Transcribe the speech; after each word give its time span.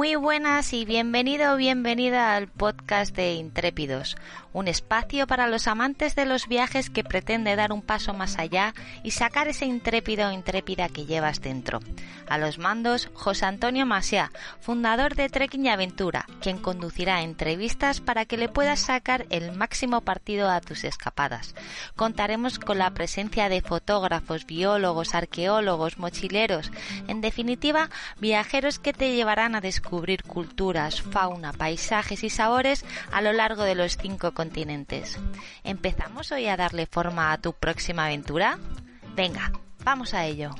Muy 0.00 0.14
buenas 0.14 0.72
y 0.72 0.86
bienvenido 0.86 1.52
o 1.52 1.56
bienvenida 1.58 2.34
al 2.34 2.48
podcast 2.48 3.14
de 3.14 3.34
Intrépidos, 3.34 4.16
un 4.52 4.68
espacio 4.68 5.26
para 5.26 5.46
los 5.46 5.66
amantes 5.66 6.14
de 6.14 6.24
los 6.24 6.48
viajes 6.48 6.90
que 6.90 7.04
pretende 7.04 7.56
dar 7.56 7.72
un 7.72 7.82
paso 7.82 8.14
más 8.14 8.38
allá 8.38 8.74
y 9.02 9.12
sacar 9.12 9.48
ese 9.48 9.66
intrépido 9.66 10.28
o 10.28 10.32
intrépida 10.32 10.88
que 10.88 11.06
llevas 11.06 11.40
dentro. 11.40 11.80
A 12.28 12.38
los 12.38 12.58
mandos, 12.58 13.10
José 13.12 13.46
Antonio 13.46 13.86
Masiá, 13.86 14.30
fundador 14.60 15.14
de 15.14 15.28
Trekking 15.28 15.66
y 15.66 15.68
Aventura, 15.68 16.26
quien 16.40 16.58
conducirá 16.58 17.22
entrevistas 17.22 18.00
para 18.00 18.24
que 18.24 18.36
le 18.36 18.48
puedas 18.48 18.80
sacar 18.80 19.26
el 19.30 19.52
máximo 19.52 20.00
partido 20.02 20.48
a 20.48 20.60
tus 20.60 20.84
escapadas. 20.84 21.54
Contaremos 21.96 22.58
con 22.58 22.78
la 22.78 22.90
presencia 22.90 23.48
de 23.48 23.60
fotógrafos, 23.62 24.46
biólogos, 24.46 25.14
arqueólogos, 25.14 25.98
mochileros, 25.98 26.70
en 27.08 27.20
definitiva, 27.20 27.90
viajeros 28.20 28.78
que 28.78 28.92
te 28.92 29.14
llevarán 29.14 29.54
a 29.54 29.60
descubrir 29.60 30.22
culturas, 30.22 31.02
fauna, 31.02 31.52
paisajes 31.52 32.22
y 32.22 32.30
sabores 32.30 32.84
a 33.12 33.22
lo 33.22 33.32
largo 33.32 33.64
de 33.64 33.74
los 33.74 33.96
cinco 33.96 34.32
continentes. 34.40 35.18
¿Empezamos 35.64 36.32
hoy 36.32 36.46
a 36.46 36.56
darle 36.56 36.86
forma 36.86 37.30
a 37.30 37.38
tu 37.42 37.52
próxima 37.52 38.06
aventura? 38.06 38.58
Venga, 39.14 39.52
vamos 39.84 40.14
a 40.14 40.24
ello. 40.24 40.54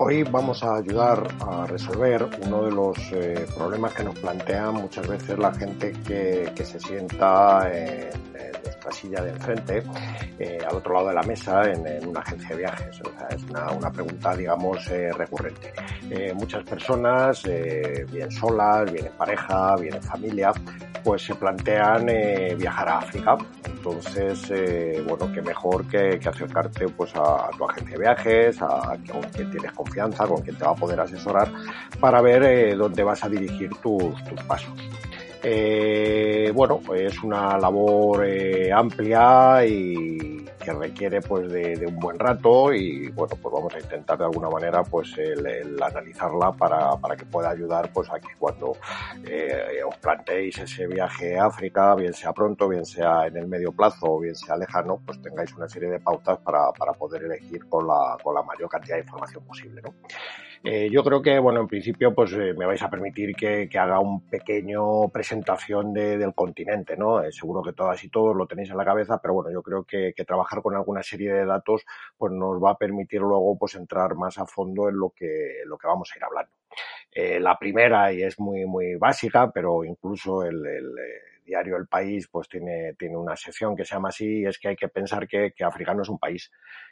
Hoy 0.00 0.22
vamos 0.22 0.62
a 0.62 0.76
ayudar 0.76 1.26
a 1.40 1.66
resolver 1.66 2.24
uno 2.46 2.62
de 2.62 2.70
los 2.70 2.96
eh, 3.10 3.44
problemas 3.56 3.92
que 3.92 4.04
nos 4.04 4.16
plantea 4.16 4.70
muchas 4.70 5.08
veces 5.08 5.36
la 5.36 5.52
gente 5.52 5.90
que, 6.06 6.64
se 6.64 6.78
sienta 6.78 7.68
en, 7.72 8.08
nuestra 8.62 8.92
silla 8.92 9.22
de 9.22 9.30
enfrente, 9.30 9.82
eh, 10.38 10.58
al 10.70 10.76
otro 10.76 10.94
lado 10.94 11.08
de 11.08 11.14
la 11.14 11.22
mesa, 11.22 11.62
en, 11.64 12.06
una 12.06 12.20
agencia 12.20 12.50
de 12.50 12.56
viajes. 12.58 13.00
es 13.30 13.42
una, 13.50 13.90
pregunta, 13.90 14.36
digamos, 14.36 14.88
eh, 14.88 15.10
recurrente. 15.12 15.72
muchas 16.34 16.62
personas, 16.62 17.42
bien 17.42 18.30
solas, 18.30 18.92
bien 18.92 19.06
en 19.06 19.12
pareja, 19.14 19.74
bien 19.76 19.94
en 19.94 20.02
familia, 20.02 20.52
pues 21.02 21.22
se 21.22 21.34
plantean 21.34 22.06
viajar 22.56 22.88
a 22.88 22.98
África. 22.98 23.36
Entonces, 23.78 25.04
bueno, 25.06 25.32
qué 25.32 25.40
mejor 25.40 25.86
que, 25.86 26.20
acercarte 26.28 26.88
pues 26.88 27.14
a, 27.14 27.48
tu 27.56 27.64
agencia 27.64 27.96
de 27.96 28.02
viajes, 28.02 28.60
a, 28.60 28.92
a 28.92 28.96
quien 29.32 29.50
tienes 29.50 29.72
confianza 29.72 30.26
con 30.26 30.42
quien 30.42 30.56
te 30.56 30.64
va 30.64 30.72
a 30.72 30.74
poder 30.74 31.00
asesorar 31.00 31.50
para 32.00 32.20
ver 32.20 32.42
eh, 32.42 32.74
dónde 32.74 33.02
vas 33.02 33.22
a 33.24 33.28
dirigir 33.28 33.70
tus, 33.82 34.14
pasos. 34.46 34.72
Eh, 35.42 36.50
bueno, 36.54 36.80
es 36.94 37.22
una 37.22 37.56
labor 37.58 38.24
eh, 38.26 38.72
amplia 38.72 39.64
y 39.64 40.44
que 40.68 40.74
requiere 40.74 41.22
pues 41.22 41.50
de, 41.50 41.86
un 41.86 41.98
buen 41.98 42.18
rato 42.18 42.74
y 42.74 43.08
bueno, 43.08 43.34
pues 43.40 43.52
vamos 43.52 43.74
a 43.74 43.80
intentar 43.80 44.18
de 44.18 44.24
alguna 44.24 44.50
manera 44.50 44.82
pues 44.82 45.16
el, 45.16 45.82
analizarla 45.82 46.52
para, 46.52 46.96
para, 46.96 47.16
que 47.16 47.24
pueda 47.24 47.50
ayudar 47.50 47.90
pues 47.92 48.10
a 48.10 48.20
que 48.20 48.34
cuando 48.38 48.72
os 48.72 49.96
planteéis 50.00 50.58
ese 50.58 50.86
viaje 50.86 51.38
a 51.38 51.46
África, 51.46 51.94
bien 51.94 52.12
sea 52.12 52.32
pronto, 52.32 52.68
bien 52.68 52.84
sea 52.84 53.26
en 53.26 53.36
el 53.38 53.46
medio 53.46 53.72
plazo 53.72 54.06
o 54.06 54.20
bien 54.20 54.34
sea 54.34 54.56
lejano, 54.56 55.00
pues 55.06 55.22
tengáis 55.22 55.54
una 55.54 55.68
serie 55.68 55.88
de 55.88 56.00
pautas 56.00 56.38
para, 56.40 56.70
para 56.72 56.92
poder 56.92 57.24
elegir 57.24 57.66
con 57.66 57.86
la, 57.86 58.18
con 58.22 58.34
la 58.34 58.42
mayor 58.42 58.68
cantidad 58.68 58.96
de 58.96 59.02
información 59.02 59.44
posible. 59.44 59.80
¿no? 59.82 59.94
Eh, 60.64 60.88
yo 60.90 61.04
creo 61.04 61.22
que, 61.22 61.38
bueno, 61.38 61.60
en 61.60 61.68
principio, 61.68 62.14
pues 62.14 62.32
eh, 62.32 62.52
me 62.56 62.66
vais 62.66 62.82
a 62.82 62.90
permitir 62.90 63.34
que, 63.36 63.68
haga 63.78 64.00
un 64.00 64.22
pequeño 64.22 65.08
presentación 65.08 65.92
del 65.92 66.34
continente, 66.34 66.96
¿no? 66.96 67.22
Eh, 67.22 67.30
seguro 67.30 67.62
que 67.62 67.72
todas 67.72 68.02
y 68.02 68.08
todos 68.08 68.34
lo 68.34 68.46
tenéis 68.46 68.70
en 68.70 68.76
la 68.76 68.84
cabeza, 68.84 69.20
pero 69.22 69.34
bueno, 69.34 69.50
yo 69.52 69.62
creo 69.62 69.84
que, 69.84 70.12
trabajar 70.26 70.57
con 70.62 70.74
alguna 70.74 71.02
serie 71.02 71.32
de 71.32 71.46
datos, 71.46 71.84
pues 72.16 72.32
nos 72.32 72.62
va 72.62 72.72
a 72.72 72.78
permitir 72.78 73.20
luego, 73.20 73.56
pues 73.58 73.74
entrar 73.74 74.14
más 74.14 74.38
a 74.38 74.46
fondo 74.46 74.88
en 74.88 74.98
lo 74.98 75.10
que, 75.10 75.62
lo 75.66 75.78
que 75.78 75.86
vamos 75.86 76.10
a 76.12 76.18
ir 76.18 76.24
hablando. 76.24 76.52
la 77.40 77.58
primera, 77.58 78.12
y 78.12 78.22
es 78.22 78.38
muy, 78.38 78.64
muy 78.66 78.96
básica, 78.96 79.50
pero 79.52 79.84
incluso 79.84 80.44
el, 80.44 80.62
diario 81.48 81.76
El 81.76 81.88
País 81.88 82.28
pues 82.30 82.48
tiene, 82.48 82.94
tiene 82.98 83.16
una 83.16 83.34
sección 83.34 83.74
que 83.74 83.84
se 83.84 83.94
llama 83.94 84.10
así, 84.10 84.44
es 84.44 84.58
que 84.58 84.68
hay 84.68 84.76
que 84.76 84.88
pensar 84.88 85.26
que, 85.26 85.52
África 85.64 85.94
no 85.94 86.02
es 86.02 86.08
un 86.08 86.18
país, 86.18 86.50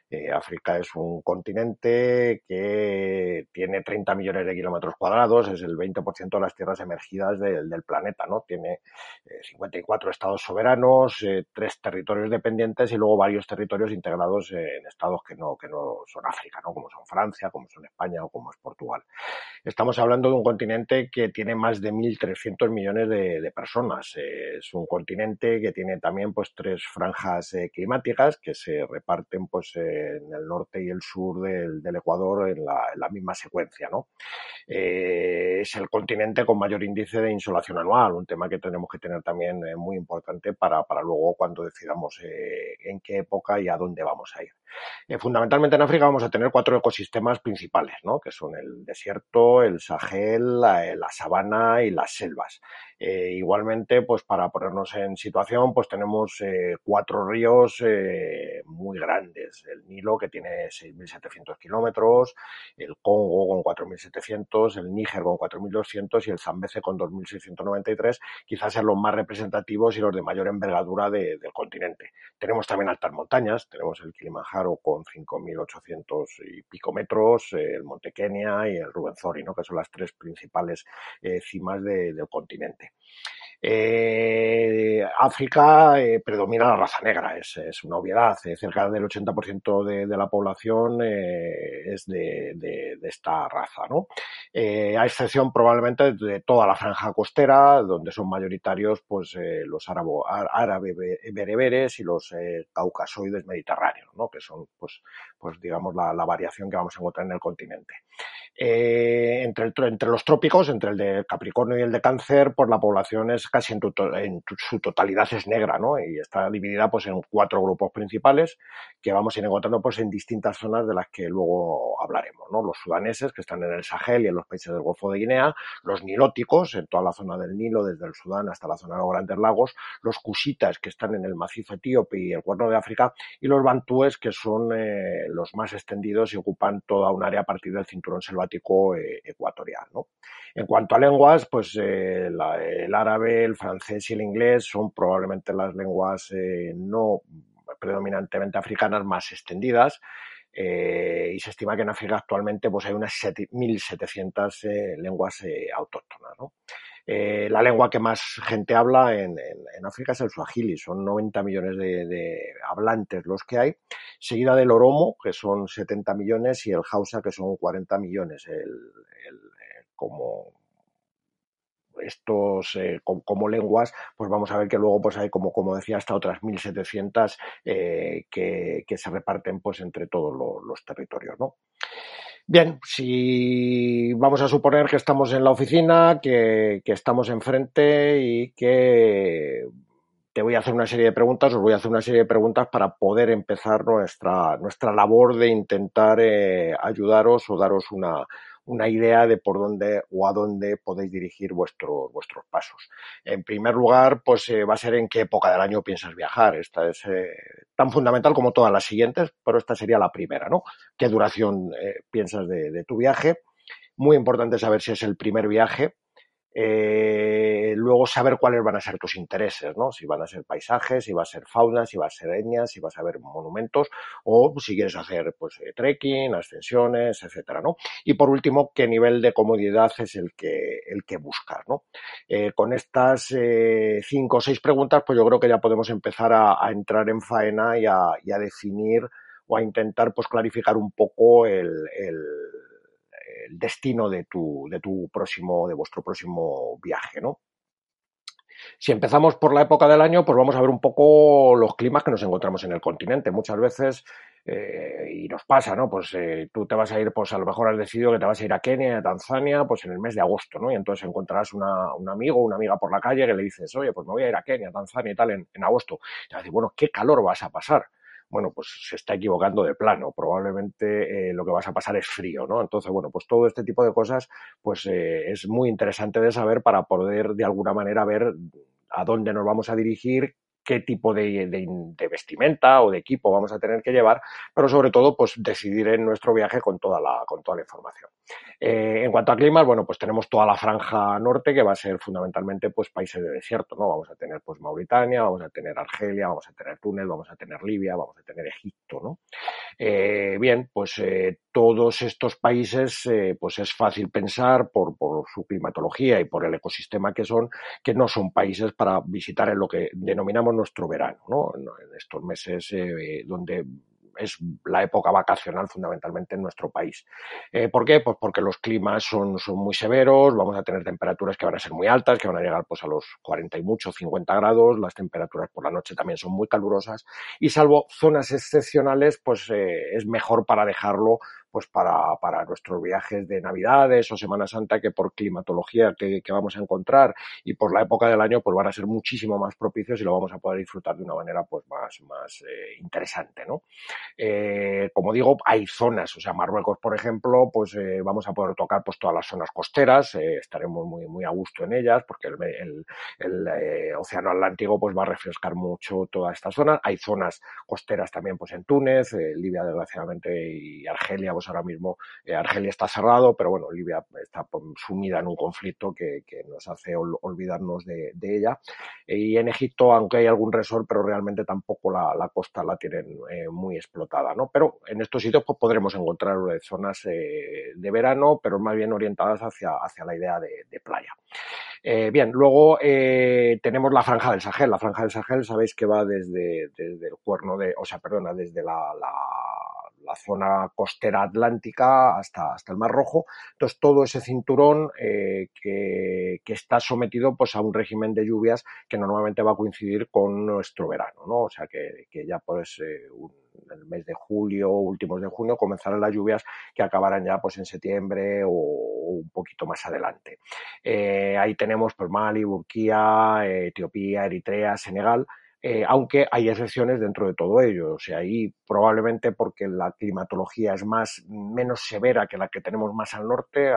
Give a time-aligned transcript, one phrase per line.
[0.08, 6.28] eh, África es un continente que tiene 30 millones de kilómetros cuadrados, es el 20%
[6.30, 8.44] de las tierras emergidas del, planeta, ¿no?
[8.46, 8.80] Tiene
[9.42, 15.20] 54 eh, estados soberanos, eh, tres territorios dependientes y luego varios territorios integrados en estados
[15.22, 16.72] que no, que no son África, ¿no?
[16.72, 19.02] Como son Francia, como son España o como es Portugal.
[19.66, 24.14] Estamos hablando de un continente que tiene más de 1.300 millones de, personas.
[24.16, 30.32] es un continente que tiene también pues tres franjas climáticas que se reparten pues en
[30.32, 33.88] el norte y el sur del, Ecuador en la, misma secuencia.
[33.90, 34.06] ¿no?
[34.68, 38.98] Eh, es el continente con mayor índice de insolación anual, un tema que tenemos que
[38.98, 43.68] tener también eh, muy importante para, para, luego cuando decidamos eh, en qué época y
[43.68, 45.18] a dónde vamos a ir.
[45.18, 48.18] fundamentalmente en África vamos a tener cuatro ecosistemas principales, ¿no?
[48.18, 52.60] que son el desierto, el Sahel, la, la sabana y las selvas.
[52.98, 59.64] Eh, igualmente, pues para ponernos en situación, pues tenemos eh, cuatro ríos eh, muy grandes.
[59.70, 62.34] El Nilo, que tiene 6.700 kilómetros,
[62.78, 68.86] el Congo con 4.700, el Níger con 4.200 y el Zambeze con 2.693, quizás sean
[68.86, 72.12] los más representativos y los de mayor envergadura del continente.
[72.38, 78.68] Tenemos también altas montañas, tenemos el Kilimanjaro con 5.800 y pico metros, el Monte Kenia
[78.70, 80.84] y el Rubenzori, que son las tres principales
[81.42, 82.92] cimas del continente.
[83.62, 88.36] Eh, África eh, predomina la raza negra, es, una obviedad.
[88.44, 94.08] Eh, cerca del 80% de, la población es de, esta raza, ¿no?
[94.54, 100.96] a excepción probablemente de toda la franja costera, donde son mayoritarios pues, los árabes
[101.32, 102.34] bereberes y los
[102.72, 104.28] caucasoides mediterráneos, ¿no?
[104.28, 105.02] que son, pues,
[105.38, 107.94] pues digamos, la, variación que vamos a encontrar en el continente.
[108.58, 113.30] Entre, entre, los trópicos, entre el de Capricornio y el de Cáncer, pues la población
[113.30, 113.80] es casi en,
[114.56, 115.98] su totalidad es negra, ¿no?
[115.98, 118.58] Y está dividida pues en cuatro grupos principales
[119.00, 122.62] que vamos a ir encontrando pues en distintas zonas de las que luego hablaremos, ¿no?
[122.62, 125.54] Los sudaneses que están en el Sahel y en los países del Golfo de Guinea,
[125.82, 129.00] los nilóticos en toda la zona del Nilo, desde el Sudán hasta la zona de
[129.00, 132.76] los Grandes Lagos, los cusitas que están en el macizo etíope y el Cuerno de
[132.76, 137.40] África y los bantúes que son eh, los más extendidos y ocupan toda un área
[137.40, 139.86] a partir del cinturón selvático eh, ecuatorial.
[140.54, 145.52] En cuanto a lenguas, pues eh, el árabe, el francés y el inglés son probablemente
[145.52, 147.20] las lenguas eh, no
[147.80, 150.00] predominantemente africanas más extendidas.
[150.52, 155.44] y se estima que en África actualmente pues, hay unas 1.700 lenguas
[155.74, 156.36] autóctonas.
[157.08, 159.36] Eh, la lengua que más gente habla en,
[159.84, 163.76] África es el suajili, son 90 millones de, hablantes los que hay,
[164.18, 168.46] seguida del oromo, que son 70 millones, y el hausa, que son 40 millones.
[168.48, 169.40] El,
[169.94, 170.55] como
[172.00, 175.96] estos eh, como, lenguas, pues vamos a ver que luego pues hay como, como decía
[175.96, 180.34] hasta otras 1700 eh, que, que, se reparten pues entre todos
[180.64, 181.56] los territorios, ¿no?
[182.48, 188.52] Bien, si vamos a suponer que estamos en la oficina, que, que estamos enfrente y
[188.52, 189.64] que
[190.36, 192.26] te voy a hacer una serie de preguntas, os voy a hacer una serie de
[192.26, 198.24] preguntas para poder empezar nuestra, nuestra labor de intentar eh, ayudaros o daros una,
[198.66, 202.10] una idea de por dónde o a dónde podéis dirigir vuestros
[202.50, 202.88] pasos.
[203.24, 206.56] En primer lugar, pues eh, va a ser en qué época del año piensas viajar.
[206.56, 207.30] Esta es eh,
[207.74, 210.62] tan fundamental como todas las siguientes, pero esta sería la primera, ¿no?
[210.96, 213.38] ¿Qué duración eh, piensas de tu viaje?
[213.96, 215.94] Muy importante saber si es el primer viaje,
[216.58, 219.92] eh, luego saber cuáles van a ser tus intereses, ¿no?
[219.92, 222.70] Si van a ser paisajes, si va a ser fauna, si va a ser etnias,
[222.70, 223.88] si vas a ver monumentos
[224.24, 227.76] o si quieres hacer pues eh, trekking, ascensiones, etcétera, ¿no?
[228.06, 231.84] Y por último, qué nivel de comodidad es el que el que buscar, ¿no?
[232.26, 233.34] Eh, con estas
[234.00, 237.78] cinco o seis preguntas, pues yo creo que ya podemos empezar a, entrar en faena
[237.78, 239.02] y a, definir
[239.46, 242.16] o a intentar pues clarificar un poco el el
[243.50, 247.40] destino de tu, de tu próximo, de vuestro próximo viaje, ¿no?
[248.78, 252.02] Si empezamos por la época del año, pues vamos a ver un poco los climas
[252.02, 253.30] que nos encontramos en el continente.
[253.30, 254.04] Muchas veces,
[254.44, 255.88] eh, y nos pasa, ¿no?
[255.90, 258.26] Pues eh, tú te vas a ir, pues a lo mejor has decidido que te
[258.26, 260.70] vas a ir a Kenia, a Tanzania, pues en el mes de agosto, ¿no?
[260.70, 263.92] Y entonces encontrarás una, un amigo una amiga por la calle que le dices, oye,
[263.92, 265.98] pues me voy a ir a Kenia, a Tanzania y tal en, en agosto.
[266.26, 267.86] Y te vas a decir, bueno, ¿qué calor vas a pasar?
[268.28, 270.12] Bueno, pues se está equivocando de plano.
[270.16, 272.60] Probablemente eh, lo que vas a pasar es frío, ¿no?
[272.60, 274.28] Entonces, bueno, pues todo este tipo de cosas,
[274.62, 278.34] pues eh, es muy interesante de saber para poder de alguna manera ver
[278.90, 280.34] a dónde nos vamos a dirigir,
[280.66, 284.20] qué tipo de, vestimenta o de equipo vamos a tener que llevar,
[284.52, 288.10] pero sobre todo, pues decidir en nuestro viaje con toda la, con toda la información.
[288.58, 291.76] Eh, en cuanto a climas, bueno, pues tenemos toda la franja norte que va a
[291.76, 293.88] ser fundamentalmente pues países de desierto, ¿no?
[293.88, 297.36] Vamos a tener pues Mauritania, vamos a tener Argelia, vamos a tener Túnez, vamos a
[297.36, 299.18] tener Libia, vamos a tener Egipto, ¿no?
[299.78, 303.08] Eh, bien, pues eh, todos estos países,
[303.40, 304.94] pues es fácil pensar por,
[305.32, 307.48] su climatología y por el ecosistema que son,
[307.82, 311.54] que no son países para visitar en lo que denominamos nuestro verano, ¿no?
[311.56, 313.64] En estos meses eh, donde
[314.18, 317.04] es la época vacacional fundamentalmente en nuestro país.
[317.52, 318.00] Eh, ¿Por qué?
[318.00, 321.72] Pues porque los climas son, muy severos, vamos a tener temperaturas que van a ser
[321.72, 324.94] muy altas, que van a llegar pues a los 40 y mucho, 50 grados, las
[324.94, 327.04] temperaturas por la noche también son muy calurosas
[327.40, 331.18] y salvo zonas excepcionales, pues eh, es mejor para dejarlo
[331.56, 336.30] pues para, para, nuestros viajes de Navidades o Semana Santa que por climatología que, que,
[336.30, 337.14] vamos a encontrar
[337.44, 340.12] y por la época del año pues van a ser muchísimo más propicios y lo
[340.12, 343.62] vamos a poder disfrutar de una manera pues más, más eh, interesante, ¿no?
[344.18, 348.54] Eh, como digo, hay zonas, o sea, Marruecos, por ejemplo, pues eh, vamos a poder
[348.54, 352.28] tocar pues todas las zonas costeras, eh, estaremos muy, muy a gusto en ellas porque
[352.28, 352.84] el, el,
[353.18, 356.80] el eh, Océano Atlántico pues va a refrescar mucho toda esta zona.
[356.82, 362.34] Hay zonas costeras también pues en Túnez, Libia desgraciadamente y Argelia pues ahora mismo eh,
[362.34, 366.94] Argelia está cerrado, pero bueno, Libia está pues, sumida en un conflicto que, nos hace
[366.96, 368.58] olvidarnos de, ella.
[369.06, 373.48] Y en Egipto, aunque hay algún resort, pero realmente tampoco la, costa la tienen eh,
[373.48, 374.50] muy explotada, ¿no?
[374.52, 379.40] Pero en estos sitios pues, podremos encontrar zonas eh, de verano, pero más bien orientadas
[379.40, 381.12] hacia, la idea de, playa.
[382.10, 384.70] bien, luego tenemos la franja del Sahel.
[384.70, 388.32] La franja del Sahel, sabéis que va desde, desde el cuerno de, o sea, perdona,
[388.32, 389.12] desde la la
[390.14, 393.26] zona costera atlántica hasta, hasta el Mar Rojo.
[393.52, 398.64] Entonces, todo ese cinturón eh, que, que, está sometido pues, a un régimen de lluvias
[398.88, 401.38] que normalmente va a coincidir con nuestro verano, ¿no?
[401.44, 403.08] O sea, que, que ya pues eh,
[403.70, 406.44] en el mes de julio, últimos de junio, comenzarán las lluvias
[406.74, 410.38] que acabarán ya pues en septiembre o, un poquito más adelante.
[410.82, 415.26] Eh, ahí tenemos pues Mali, Burquía, Etiopía, Eritrea, Senegal,
[415.68, 417.94] eh, aunque hay excepciones dentro de todo ello.
[417.94, 422.94] O sea, ahí probablemente porque la climatología es más, menos severa que la que tenemos
[422.94, 423.76] más al norte, en,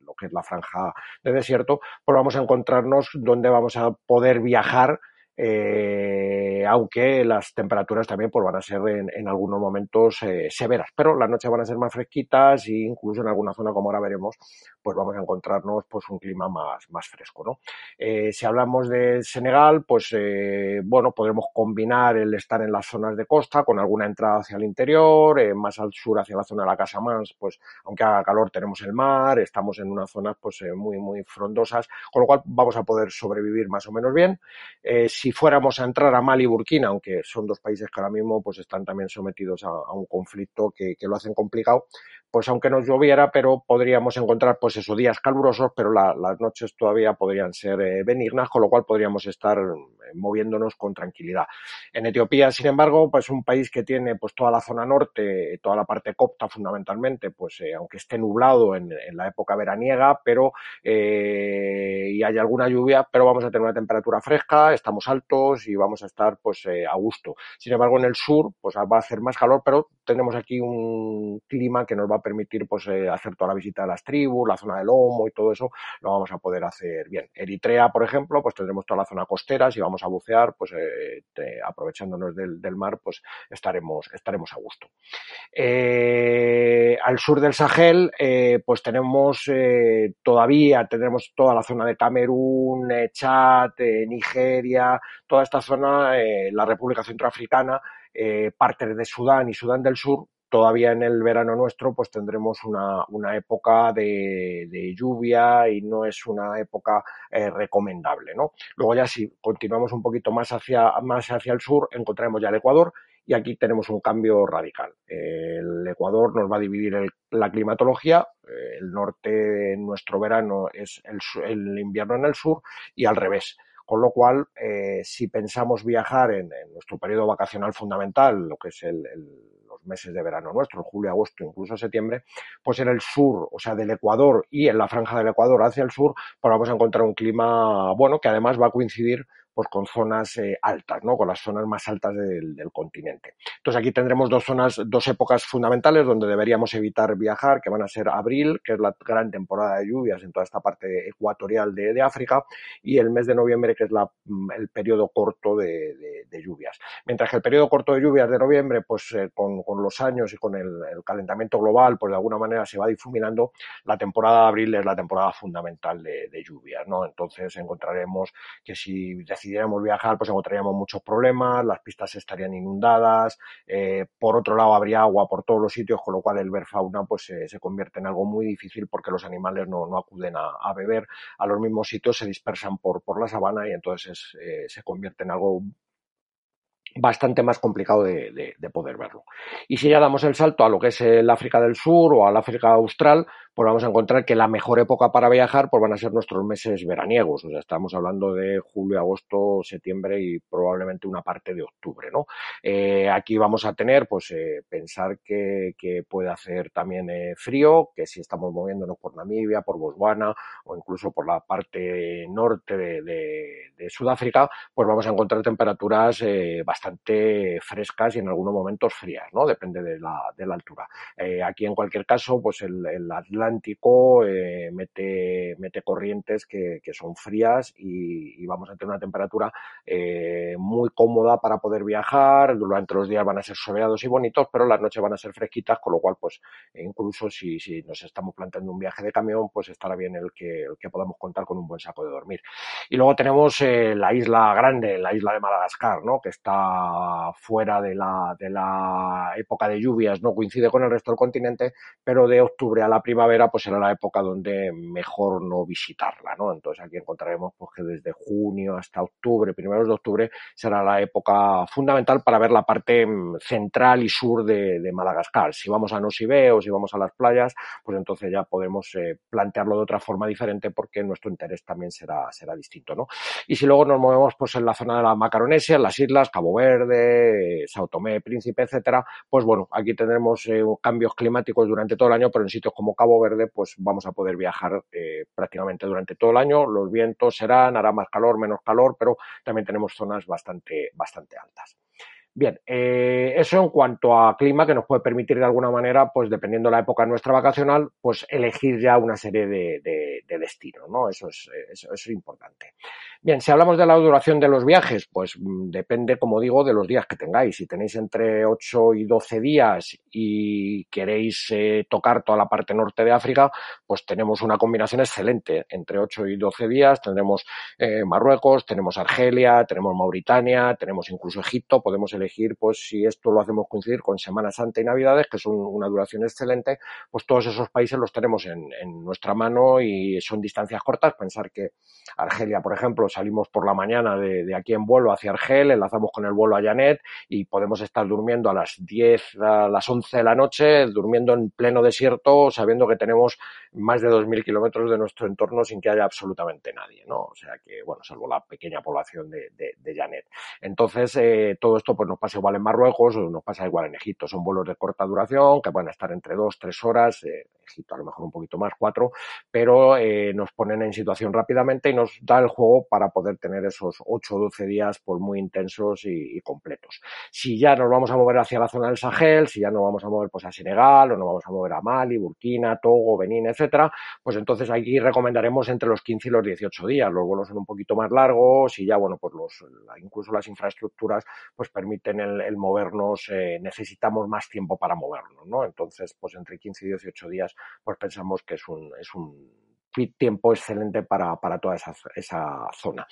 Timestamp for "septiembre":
131.76-132.24, 199.62-200.22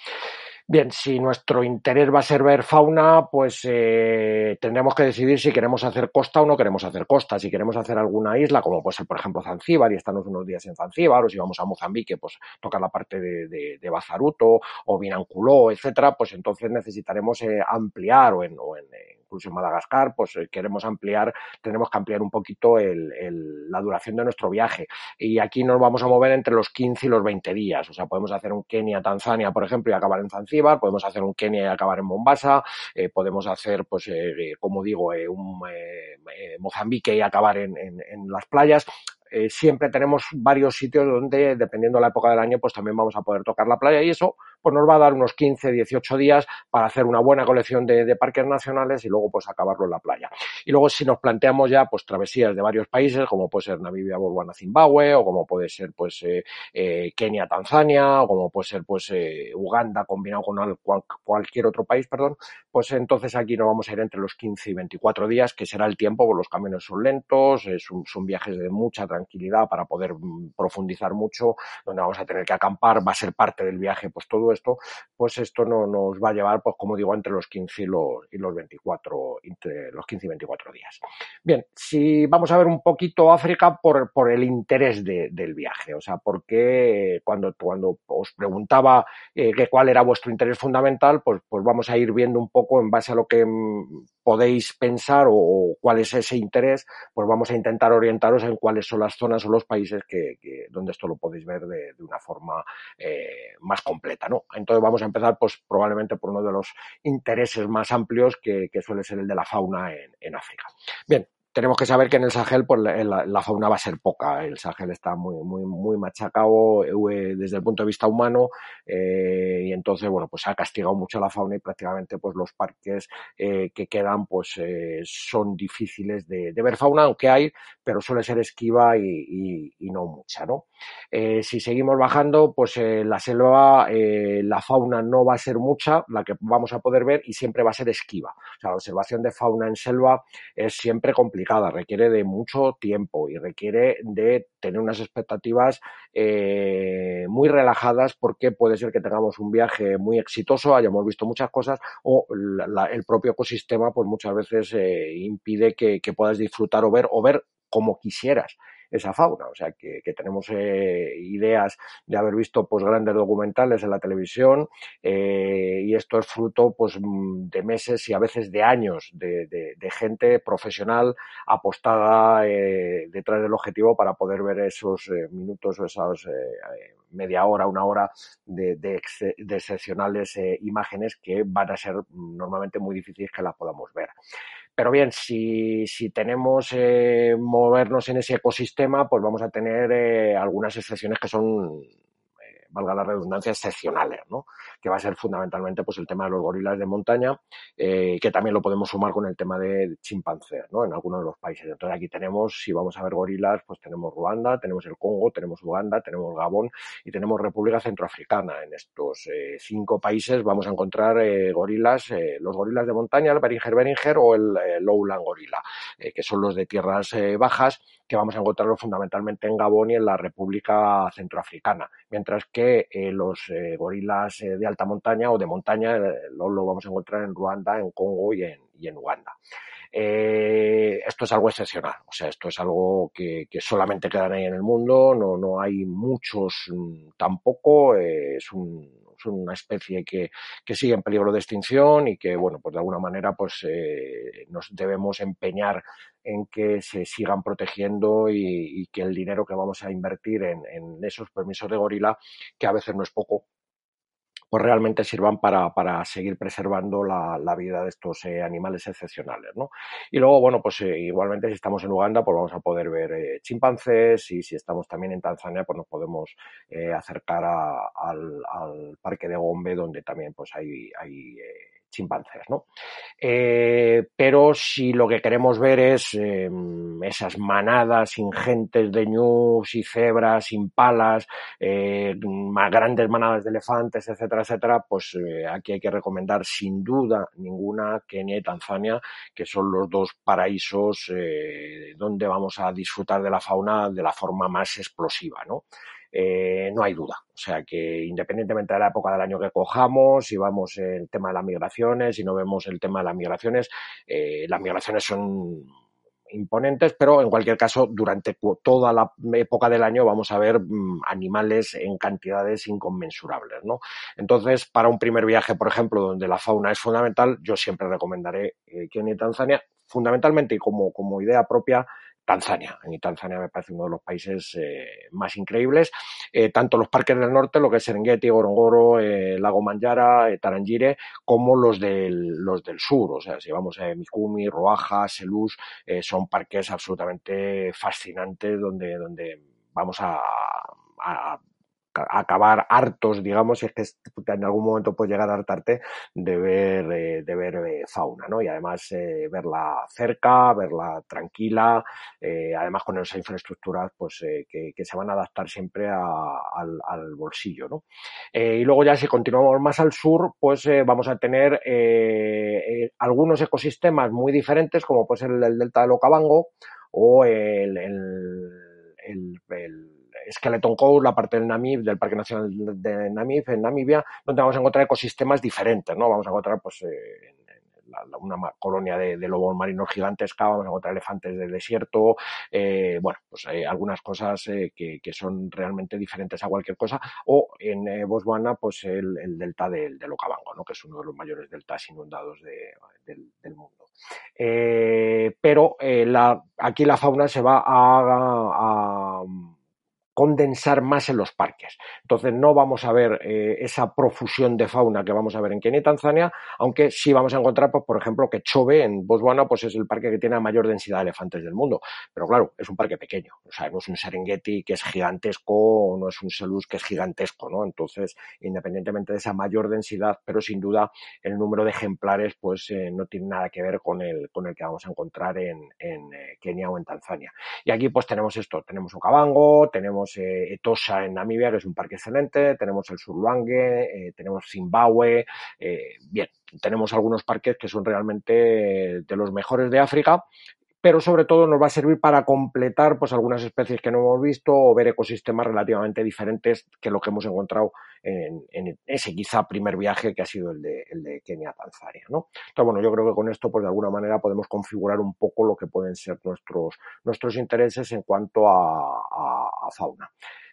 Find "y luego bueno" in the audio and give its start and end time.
260.10-260.60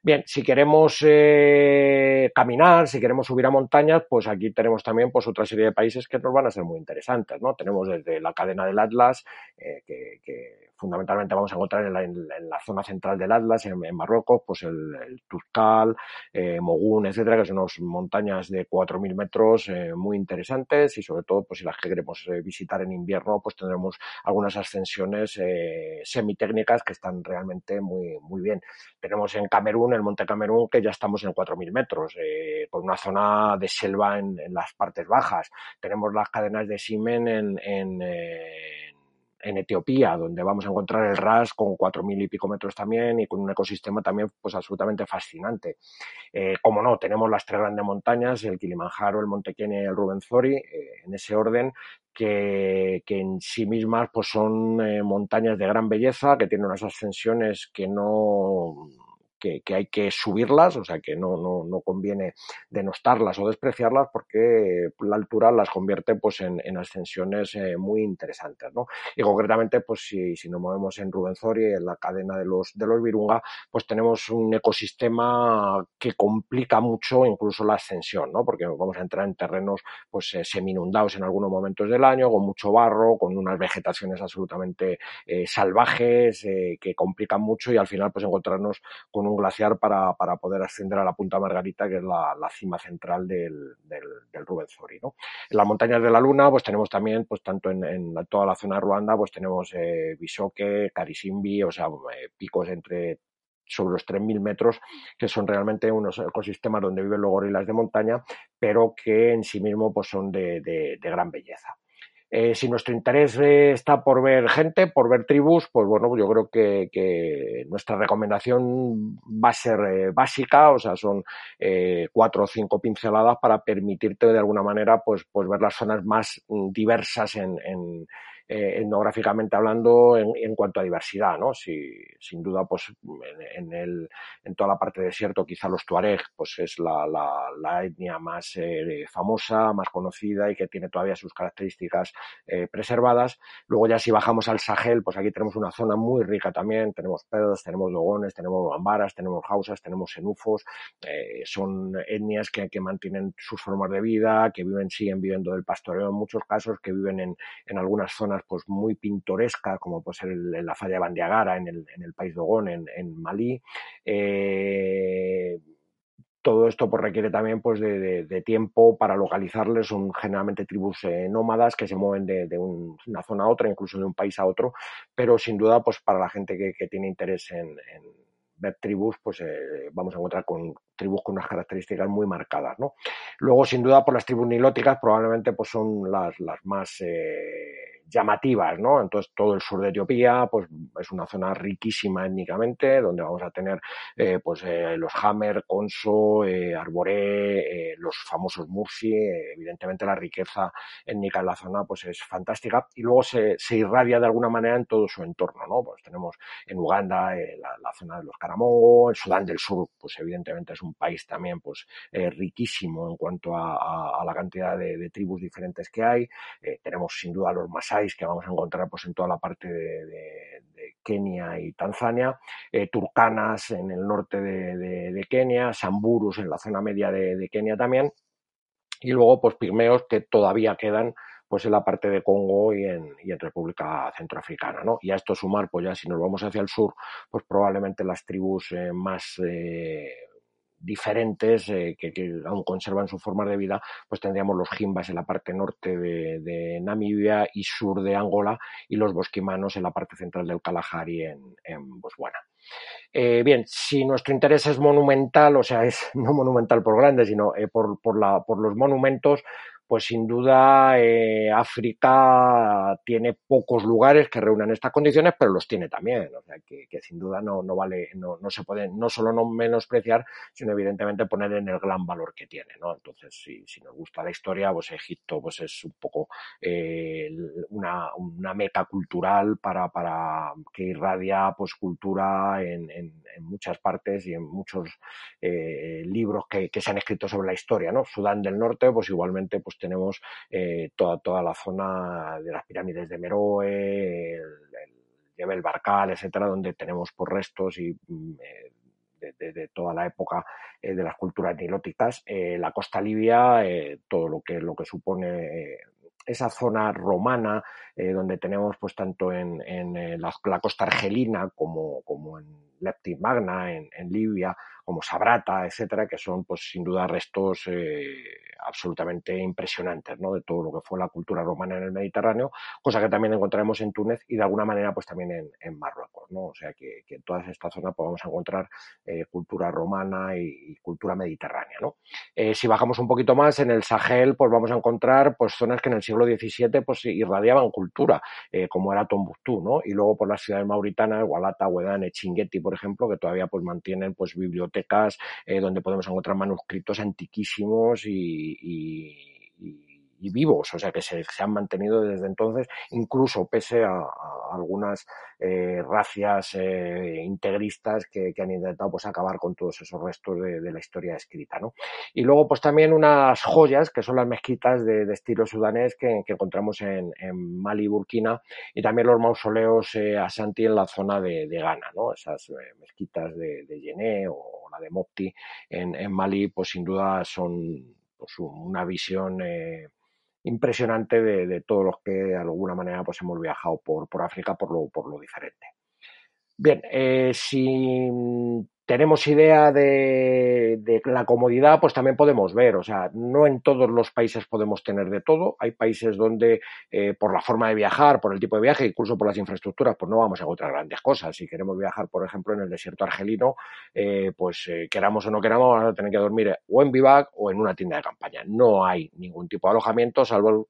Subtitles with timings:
[0.07, 5.27] Bien, si queremos eh, caminar, si queremos subir a montañas, pues aquí tenemos también pues
[5.27, 7.55] otra serie de países que nos van a ser muy interesantes, ¿no?
[7.55, 9.25] Tenemos desde la cadena del Atlas,
[9.57, 13.65] eh, que, que, fundamentalmente vamos a encontrar en la, en la zona central del Atlas,
[13.65, 15.95] en, Marruecos, pues el, el Tuzcal,
[16.31, 21.23] eh, Mogún, etcétera, que son unas montañas de 4.000 metros eh, muy interesantes y sobre
[21.23, 25.39] todo, pues si las que queremos eh, visitar en invierno, pues tendremos algunas ascensiones
[26.03, 28.61] semitécnicas que están realmente muy, muy bien.
[28.99, 32.97] Tenemos en Camerún el Monte Camerún, que ya estamos en 4.000 metros, eh, con una
[32.97, 35.49] zona de selva en, las partes bajas.
[35.79, 38.01] Tenemos las cadenas de Simen en, en
[39.47, 43.19] en Etiopía, donde vamos a encontrar el RAS con cuatro mil y pico metros también
[43.19, 45.77] y con un ecosistema también pues absolutamente fascinante.
[46.33, 49.95] Eh, como no, tenemos las tres grandes montañas, el Kilimanjaro, el Monte Kenia y el
[49.95, 51.73] Rubenzori, eh, en ese orden,
[52.13, 56.83] que, que, en sí mismas pues son eh, montañas de gran belleza, que tienen unas
[56.83, 58.89] ascensiones que no
[59.39, 62.33] que, hay que subirlas, o sea que no, no, no, conviene
[62.69, 68.73] denostarlas o despreciarlas porque la altura las convierte pues en, en ascensiones eh, muy interesantes,
[68.73, 68.87] ¿no?
[69.15, 72.87] Y concretamente, pues si, si nos movemos en Rubenzori, en la cadena de los, de
[72.87, 78.43] los Virunga, pues tenemos un ecosistema que complica mucho incluso la ascensión, ¿no?
[78.43, 82.43] Porque vamos a entrar en terrenos pues eh, semi-inundados en algunos momentos del año, con
[82.43, 86.45] mucho barro, con unas vegetaciones absolutamente eh, salvajes
[86.79, 90.99] que complican mucho y al final pues encontrarnos con un glaciar para, para, poder ascender
[90.99, 94.99] a la Punta Margarita, que es la, la cima central del, del, Rubenzori.
[95.01, 95.15] ¿no?
[95.49, 98.55] En las montañas de la Luna, pues tenemos también, pues tanto en, en toda la
[98.55, 103.19] zona de Ruanda, pues tenemos eh, Bisoke, Karisimbi, o sea, eh, picos entre
[103.69, 104.79] sobre los 3.000 metros,
[105.17, 108.23] que son realmente unos ecosistemas donde viven los gorilas de montaña,
[108.57, 111.75] pero que en sí mismo pues, son de, de gran belleza.
[112.29, 116.27] Eh, si nuestro interés eh, está por ver gente, por ver tribus, pues bueno, yo
[116.27, 121.23] creo que, que nuestra recomendación va a ser eh, básica, o sea, son
[121.57, 126.03] eh, cuatro o cinco pinceladas para permitirte de alguna manera pues, pues ver las zonas
[126.03, 128.05] más mm, diversas en, en
[128.47, 131.53] eh, etnográficamente hablando en, cuanto a diversidad, ¿no?
[131.53, 132.93] Si, sin duda, pues
[133.55, 134.09] en, el,
[134.43, 139.05] en toda la parte de desierto, quizá los tuareg, pues es la etnia más eh,
[139.11, 142.13] famosa, más conocida y que tiene todavía sus características
[142.45, 143.39] eh, preservadas.
[143.67, 147.25] Luego ya si bajamos al Sahel, pues aquí tenemos una zona muy rica también, tenemos
[147.29, 150.65] pedos, tenemos dogones, tenemos bambaras, tenemos hausas, tenemos senufos,
[151.05, 155.63] eh, son etnias que, que mantienen sus formas de vida, que viven, siguen viviendo del
[155.63, 160.15] pastoreo en muchos casos, que viven en, en algunas zonas pues muy pintoresca, como puede
[160.15, 162.41] ser la falla de Bandiagara en el, en el país de
[162.97, 163.61] en, Malí.
[164.05, 165.59] Eh,
[166.47, 169.87] todo esto pues, requiere también pues, de, tiempo para localizarles.
[169.87, 173.69] Son generalmente tribus eh, nómadas que se mueven de, de un, una zona a otra,
[173.69, 174.71] incluso de un país a otro,
[175.13, 177.75] pero sin duda pues, para la gente que, tiene interés en,
[178.55, 182.93] ver tribus, pues eh, vamos a encontrar con tribus con unas características muy marcadas, ¿no?
[183.39, 187.01] Luego, sin duda, por las tribus nilóticas probablemente pues son las, las más
[188.07, 189.01] llamativas, ¿no?
[189.01, 190.67] Entonces todo el sur de Etiopía, pues
[190.99, 193.79] es una zona riquísima étnicamente, donde vamos a tener
[194.15, 200.15] eh, pues eh, los Hammer, Conso, eh, Arboré, eh, los famosos Mursi, eh, evidentemente la
[200.15, 200.71] riqueza
[201.05, 204.75] étnica en la zona pues es fantástica y luego se, se, irradia de alguna manera
[204.75, 205.83] en todo su entorno, ¿no?
[205.83, 209.87] Pues tenemos en Uganda eh, la, la, zona de los Caramongo, en Sudán del Sur,
[209.99, 214.77] pues evidentemente es un país también pues riquísimo en cuanto a, a, a la cantidad
[214.77, 216.27] de, de, tribus diferentes que hay,
[216.83, 220.63] tenemos sin duda los Masai que vamos a encontrar pues, en toda la parte de,
[221.03, 222.37] Kenia y Tanzania,
[222.71, 228.11] eh, turcanas en el norte de, Kenia, samburus en la zona media de, Kenia también,
[228.99, 231.13] y luego pues pigmeos que todavía quedan
[231.47, 234.97] pues en la parte de Congo y en, y en República Centroafricana, ¿no?
[235.01, 236.93] Y a esto sumar, pues ya si nos vamos hacia el sur,
[237.29, 240.26] pues probablemente las tribus eh, más eh,
[240.79, 245.15] diferentes eh, que, que, aún conservan su forma de vida, pues tendríamos los jimbas en
[245.15, 249.91] la parte norte de, de, Namibia y sur de Angola y los bosquimanos en la
[249.91, 252.39] parte central del Kalahari en, en Botswana.
[253.13, 257.55] Eh, bien, si nuestro interés es monumental, o sea, es no monumental por grande, sino
[257.55, 259.43] eh, por, por, la, por los monumentos,
[259.87, 265.87] pues sin duda eh, África tiene pocos lugares que reúnan estas condiciones, pero los tiene
[265.87, 269.09] también, o sea que, que sin duda no, no vale, no, no, se puede no
[269.09, 272.95] solo no menospreciar, sino evidentemente poner en el gran valor que tiene, ¿no?
[272.95, 276.27] Entonces, si, si nos gusta la historia, pues Egipto pues es un poco
[276.61, 277.29] eh,
[277.69, 284.25] una, una meca cultural para, para que irradia pues cultura en, en, en muchas partes
[284.27, 284.89] y en muchos
[285.41, 288.03] eh, libros que, que se han escrito sobre la historia, ¿no?
[288.05, 293.09] Sudán del Norte, pues igualmente pues tenemos eh, toda, toda la zona de las pirámides
[293.09, 299.93] de Meroe, el, el Barkal, etcétera, donde tenemos por restos y mm, eh, de, toda
[299.93, 300.45] la época
[300.81, 303.63] eh, de las culturas nilóticas, la costa libia,
[304.07, 305.79] todo lo que, lo que supone
[306.25, 307.63] esa zona romana,
[307.95, 313.73] donde tenemos pues tanto en, en la, la, costa argelina como, como en Lepti Magna,
[313.73, 314.55] en, en, Libia,
[314.87, 317.67] como Sabrata, etcétera, que son pues sin duda restos
[318.65, 320.33] absolutamente impresionantes, ¿no?
[320.33, 323.81] De todo lo que fue la cultura romana en el Mediterráneo, cosa que también encontraremos
[323.81, 326.47] en Túnez y de alguna manera pues también en, Marruecos, ¿no?
[326.47, 328.69] O sea que, en toda esta zona podemos encontrar
[329.29, 331.97] cultura romana y, cultura mediterránea, ¿no?
[332.53, 335.89] si bajamos un poquito más en el Sahel, pues vamos a encontrar pues zonas que
[335.89, 338.21] en el siglo XVII pues irradiaban cultura,
[338.69, 339.81] como era Tombuctú, ¿no?
[339.83, 344.13] Y luego por las ciudades mauritanas, Gualata, Huedane, Chinguetti, por ejemplo, que todavía pues mantienen
[344.13, 345.17] pues bibliotecas
[345.61, 349.86] donde podemos encontrar manuscritos antiquísimos y y
[350.19, 354.03] vivos, o sea que se, han mantenido desde entonces, incluso pese a,
[354.51, 355.05] algunas
[355.39, 360.79] eh, racias eh, integristas que, han intentado pues acabar con todos esos restos de, la
[360.79, 361.73] historia escrita, ¿no?
[362.13, 366.81] Y luego pues también unas joyas que son las mezquitas de, estilo sudanés que, encontramos
[366.81, 368.41] en, Mali y Burkina
[368.73, 372.13] y también los mausoleos eh, Asanti en la zona de, Ghana, ¿no?
[372.13, 375.33] Esas eh, mezquitas de, de Yené o la de Mopti
[375.69, 379.87] en, en Mali pues sin duda son pues, una visión eh,
[380.47, 384.89] impresionante de, todos los que de alguna manera pues hemos viajado por, África por lo,
[384.89, 385.67] por lo diferente.
[386.57, 388.09] Bien, eh, si
[388.87, 394.11] tenemos idea de, la comodidad, pues también podemos ver, o sea, no en todos los
[394.11, 395.57] países podemos tener de todo.
[395.59, 399.17] Hay países donde, eh, por la forma de viajar, por el tipo de viaje, incluso
[399.17, 401.35] por las infraestructuras, pues no vamos a encontrar grandes cosas.
[401.35, 403.55] Si queremos viajar, por ejemplo, en el desierto argelino,
[403.93, 407.29] eh, pues eh, queramos o no queramos, vamos a tener que dormir o en bivac
[407.33, 408.43] o en una tienda de campaña.
[408.45, 410.69] No hay ningún tipo de alojamiento, salvo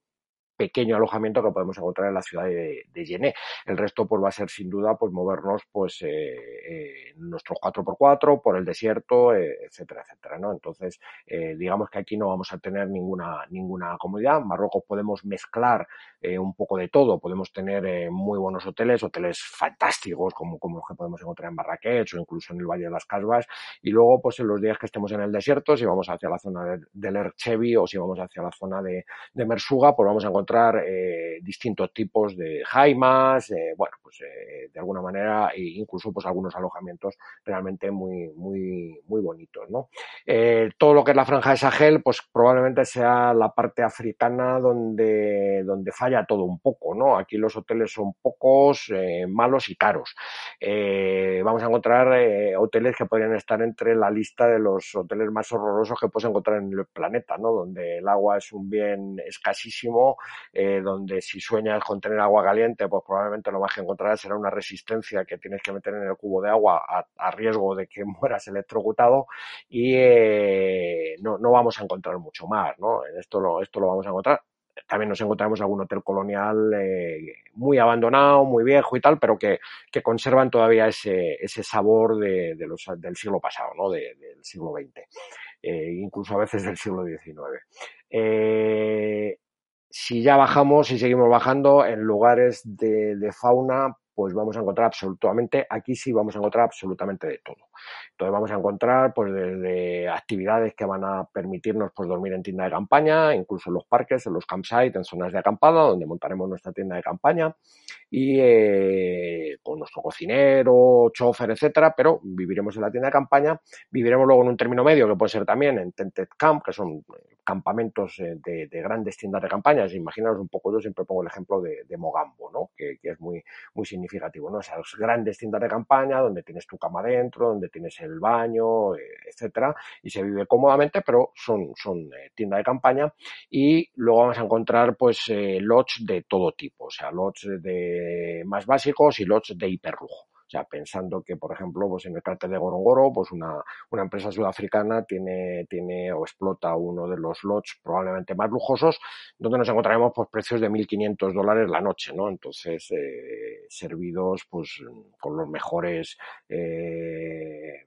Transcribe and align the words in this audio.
pequeño 0.57 0.95
alojamiento 0.95 1.43
que 1.43 1.51
podemos 1.51 1.77
encontrar 1.77 2.09
en 2.09 2.15
la 2.15 2.21
ciudad 2.21 2.45
de, 2.45 2.85
de 2.91 3.05
Yené. 3.05 3.33
El 3.65 3.77
resto 3.77 4.07
pues 4.07 4.21
va 4.23 4.29
a 4.29 4.31
ser 4.31 4.49
sin 4.49 4.69
duda 4.69 4.97
pues 4.97 5.13
movernos 5.13 5.61
pues 5.71 6.01
eh, 6.01 6.35
eh, 6.69 7.13
nuestros 7.17 7.59
4x4 7.59 8.41
por 8.41 8.57
el 8.57 8.65
desierto, 8.65 9.33
eh, 9.33 9.57
etcétera, 9.65 10.01
etcétera, 10.01 10.37
¿no? 10.39 10.51
Entonces, 10.51 10.99
eh, 11.25 11.55
digamos 11.57 11.89
que 11.89 11.99
aquí 11.99 12.17
no 12.17 12.27
vamos 12.27 12.51
a 12.51 12.57
tener 12.57 12.89
ninguna 12.89 13.45
ninguna 13.49 13.97
comodidad. 13.97 14.39
En 14.39 14.47
Marruecos 14.47 14.83
podemos 14.87 15.23
mezclar 15.25 15.87
eh, 16.21 16.37
un 16.39 16.53
poco 16.53 16.77
de 16.77 16.89
todo, 16.89 17.19
podemos 17.19 17.51
tener 17.51 18.09
muy 18.11 18.39
buenos 18.39 18.65
hoteles, 18.65 19.03
hoteles 19.03 19.39
fantásticos 19.39 20.33
como, 20.33 20.57
como 20.57 20.77
los 20.77 20.87
que 20.87 20.95
podemos 20.95 21.21
encontrar 21.21 21.49
en 21.49 21.55
Marrakech 21.55 22.13
o 22.15 22.19
incluso 22.19 22.53
en 22.53 22.59
el 22.59 22.65
Valle 22.65 22.85
de 22.85 22.89
las 22.89 23.05
Casbas 23.05 23.45
y 23.81 23.91
luego 23.91 24.21
pues 24.21 24.39
en 24.39 24.47
los 24.47 24.59
días 24.61 24.77
que 24.77 24.87
estemos 24.87 25.11
en 25.11 25.21
el 25.21 25.31
desierto, 25.31 25.77
si 25.77 25.85
vamos 25.85 26.09
hacia 26.09 26.29
la 26.29 26.39
zona 26.39 26.65
de, 26.65 26.85
del 26.91 27.15
Erchevi 27.15 27.75
o 27.75 27.85
si 27.85 27.97
vamos 27.97 28.19
hacia 28.19 28.41
la 28.41 28.51
zona 28.51 28.81
de, 28.81 29.05
de 29.33 29.45
Mersuga, 29.45 29.95
pues 29.95 30.07
vamos 30.07 30.25
a 30.25 30.29
encontrar 30.29 30.46
encontrar 30.47 30.83
eh, 30.85 31.39
distintos 31.41 31.93
tipos 31.93 32.35
de 32.37 32.63
jaimas, 32.65 33.51
eh, 33.51 33.73
bueno, 33.75 33.97
pues 34.01 34.21
eh, 34.21 34.69
de 34.73 34.79
alguna 34.79 35.01
manera, 35.01 35.49
e 35.53 35.61
incluso 35.61 36.11
pues 36.13 36.25
algunos 36.25 36.55
alojamientos 36.55 37.17
realmente 37.43 37.91
muy, 37.91 38.29
muy, 38.35 38.99
muy 39.07 39.21
bonitos, 39.21 39.69
¿no? 39.69 39.89
Todo 40.77 40.93
lo 40.93 41.03
que 41.03 41.11
es 41.11 41.17
la 41.17 41.25
franja 41.25 41.51
de 41.51 41.57
Sahel, 41.57 42.01
pues 42.01 42.21
probablemente 42.31 42.85
sea 42.85 43.33
la 43.33 43.49
parte 43.53 43.83
africana 43.83 44.59
donde, 44.59 45.63
donde 45.63 45.91
falla 45.91 46.25
todo 46.25 46.43
un 46.43 46.59
poco, 46.59 46.95
¿no? 46.95 47.17
Aquí 47.17 47.37
los 47.37 47.55
hoteles 47.55 47.91
son 47.91 48.13
pocos, 48.21 48.91
malos 49.27 49.69
y 49.69 49.75
caros. 49.75 50.15
Vamos 51.43 51.63
a 51.63 51.65
encontrar 51.65 52.07
hoteles 52.57 52.95
que 52.95 53.05
podrían 53.05 53.35
estar 53.35 53.61
entre 53.61 53.95
la 53.95 54.09
lista 54.09 54.47
de 54.47 54.59
los 54.59 54.95
hoteles 54.95 55.31
más 55.31 55.51
horrorosos 55.51 55.99
que 55.99 56.09
puedes 56.09 56.29
encontrar 56.29 56.57
en 56.61 56.71
el 56.71 56.85
planeta, 56.85 57.37
¿no? 57.37 57.51
Donde 57.51 57.97
el 57.97 58.07
agua 58.07 58.37
es 58.37 58.51
un 58.51 58.69
bien 58.69 59.17
escasísimo, 59.25 60.17
eh, 60.53 60.81
donde 60.81 61.21
si 61.21 61.39
sueñas 61.39 61.83
con 61.83 61.99
tener 62.01 62.19
agua 62.19 62.43
caliente, 62.43 62.87
pues 62.87 63.03
probablemente 63.05 63.51
lo 63.51 63.59
más 63.59 63.73
que 63.73 63.81
encontrarás 63.81 64.19
será 64.21 64.35
una 64.35 64.49
resistencia 64.49 65.25
que 65.25 65.37
tienes 65.37 65.61
que 65.61 65.71
meter 65.71 65.93
en 65.95 66.03
el 66.03 66.15
cubo 66.15 66.41
de 66.41 66.49
agua 66.49 66.83
a, 67.17 67.31
riesgo 67.31 67.75
de 67.75 67.87
que 67.87 68.03
mueras 68.21 68.47
electrocutado 68.47 69.27
y 69.69 69.93
eh, 69.95 71.15
no, 71.21 71.37
no 71.37 71.51
vamos 71.51 71.79
a 71.79 71.83
encontrar 71.83 72.17
mucho 72.19 72.47
más, 72.47 72.77
¿no? 72.79 73.01
Esto 73.19 73.39
lo, 73.39 73.61
esto 73.61 73.79
lo 73.79 73.87
vamos 73.87 74.05
a 74.05 74.09
encontrar 74.09 74.41
también 74.85 75.09
nos 75.09 75.21
encontramos 75.21 75.59
algún 75.61 75.81
hotel 75.81 76.03
colonial 76.03 76.71
eh, 76.73 77.35
muy 77.53 77.77
abandonado, 77.77 78.45
muy 78.45 78.63
viejo 78.63 78.95
y 78.95 79.01
tal, 79.01 79.17
pero 79.19 79.37
que, 79.37 79.59
que 79.91 80.01
conservan 80.01 80.49
todavía 80.49 80.87
ese, 80.87 81.35
ese 81.35 81.63
sabor 81.63 82.17
de, 82.17 82.55
de 82.55 82.67
los, 82.67 82.85
del 82.97 83.15
siglo 83.15 83.39
pasado, 83.39 83.71
¿no? 83.75 83.89
De, 83.89 84.15
del 84.15 84.43
siglo 84.43 84.73
XX, 84.73 85.01
eh, 85.61 85.91
incluso 85.93 86.35
a 86.35 86.39
veces 86.39 86.63
del 86.63 86.77
siglo 86.77 87.03
XIX. 87.05 87.37
Eh, 88.09 89.37
si 89.89 90.21
ya 90.21 90.35
bajamos 90.35 90.91
y 90.91 90.99
seguimos 90.99 91.29
bajando 91.29 91.85
en 91.85 92.01
lugares 92.01 92.61
de, 92.65 93.31
fauna, 93.31 93.95
pues 94.13 94.33
vamos 94.33 94.57
a 94.57 94.61
encontrar 94.61 94.87
absolutamente, 94.87 95.65
aquí 95.69 95.95
sí 95.95 96.11
vamos 96.11 96.35
a 96.35 96.39
encontrar 96.39 96.65
absolutamente 96.65 97.27
de 97.27 97.39
todo. 97.45 97.69
Entonces 98.11 98.31
vamos 98.31 98.51
a 98.51 98.55
encontrar 98.55 99.13
pues 99.13 99.31
desde 99.31 100.09
actividades 100.09 100.73
que 100.73 100.85
van 100.85 101.03
a 101.03 101.23
permitirnos 101.31 101.91
pues 101.95 102.09
dormir 102.09 102.33
en 102.33 102.41
tienda 102.41 102.65
de 102.65 102.71
campaña, 102.71 103.35
incluso 103.35 103.69
en 103.69 103.75
los 103.75 103.85
parques, 103.85 104.25
en 104.25 104.33
los 104.33 104.45
campsites, 104.45 104.95
en 104.95 105.03
zonas 105.03 105.31
de 105.31 105.39
acampada, 105.39 105.83
donde 105.83 106.07
montaremos 106.07 106.49
nuestra 106.49 106.71
tienda 106.71 106.95
de 106.95 107.03
campaña 107.03 107.55
y 108.09 108.39
eh, 108.39 109.57
con 109.61 109.79
nuestro 109.79 110.01
cocinero, 110.01 111.11
chofer, 111.13 111.51
etcétera, 111.51 111.93
pero 111.95 112.19
viviremos 112.23 112.75
en 112.75 112.81
la 112.81 112.91
tienda 112.91 113.07
de 113.07 113.13
campaña, 113.13 113.61
viviremos 113.91 114.25
luego 114.25 114.41
en 114.41 114.49
un 114.49 114.57
término 114.57 114.83
medio 114.83 115.07
que 115.07 115.15
puede 115.15 115.29
ser 115.29 115.45
también 115.45 115.77
en 115.77 115.91
tented 115.91 116.27
camp, 116.37 116.63
que 116.65 116.73
son 116.73 117.03
campamentos 117.47 118.19
eh, 118.19 118.35
de, 118.43 118.67
de 118.67 118.81
grandes 118.81 119.15
tiendas 119.15 119.41
de 119.41 119.47
campaña. 119.47 119.87
Imaginaos 119.87 120.37
un 120.37 120.49
poco, 120.49 120.73
yo 120.73 120.81
siempre 120.81 121.05
pongo 121.05 121.21
el 121.21 121.29
ejemplo 121.29 121.61
de, 121.61 121.97
Mogambo, 121.97 122.51
¿no? 122.51 122.71
que, 122.75 122.99
es 123.01 123.19
muy, 123.19 123.43
muy 123.73 123.85
significativo 123.85 124.51
¿no? 124.51 124.59
Esas 124.59 124.93
grandes 124.99 125.37
tiendas 125.37 125.61
de 125.61 125.67
campaña 125.67 126.19
donde 126.19 126.43
tienes 126.43 126.67
tu 126.67 126.77
cama 126.77 127.01
dentro, 127.01 127.47
donde 127.49 127.69
tienes 127.69 127.99
el 128.01 128.19
baño, 128.19 128.95
eh, 128.95 128.99
etcétera, 129.29 129.73
y 130.03 130.09
se 130.09 130.21
vive 130.21 130.45
cómodamente, 130.45 131.01
pero 131.01 131.31
son, 131.33 131.71
son 131.75 131.99
eh, 132.13 132.31
tiendas 132.35 132.59
de 132.59 132.63
campaña 132.63 133.13
y 133.49 133.89
luego 133.95 134.19
vamos 134.21 134.37
a 134.37 134.43
encontrar 134.43 134.95
pues 134.97 135.23
eh, 135.29 135.59
lots 135.61 136.03
de 136.05 136.23
todo 136.23 136.51
tipo, 136.51 136.85
o 136.85 136.91
sea, 136.91 137.09
lots 137.11 137.47
de 137.61 138.43
más 138.45 138.65
básicos 138.65 139.19
y 139.21 139.25
lots 139.25 139.57
de 139.57 139.69
hiperlujo. 139.69 140.36
O 140.47 140.49
sea, 140.49 140.63
pensando 140.63 141.21
que, 141.21 141.35
por 141.35 141.51
ejemplo, 141.51 141.89
pues 141.89 142.05
en 142.05 142.15
el 142.15 142.23
cártel 142.23 142.51
de 142.51 142.57
Gorongoro, 142.57 143.11
pues 143.13 143.31
una, 143.31 143.61
una 143.89 144.03
empresa 144.03 144.31
sudafricana 144.31 145.03
tiene, 145.03 145.65
tiene 145.69 146.13
o 146.13 146.23
explota 146.23 146.73
uno 146.75 147.05
de 147.07 147.17
los 147.17 147.43
lots 147.43 147.79
probablemente 147.83 148.33
más 148.33 148.49
lujosos, 148.49 148.97
donde 149.37 149.57
nos 149.57 149.67
encontraremos 149.67 150.13
pues 150.15 150.29
precios 150.31 150.61
de 150.61 150.69
1.500 150.69 151.33
dólares 151.33 151.69
la 151.69 151.81
noche, 151.81 152.13
¿no? 152.15 152.29
Entonces, 152.29 152.89
eh, 152.91 153.65
servidos 153.67 154.47
pues 154.49 154.81
con 155.19 155.35
los 155.35 155.49
mejores 155.49 156.17
eh, 156.47 157.85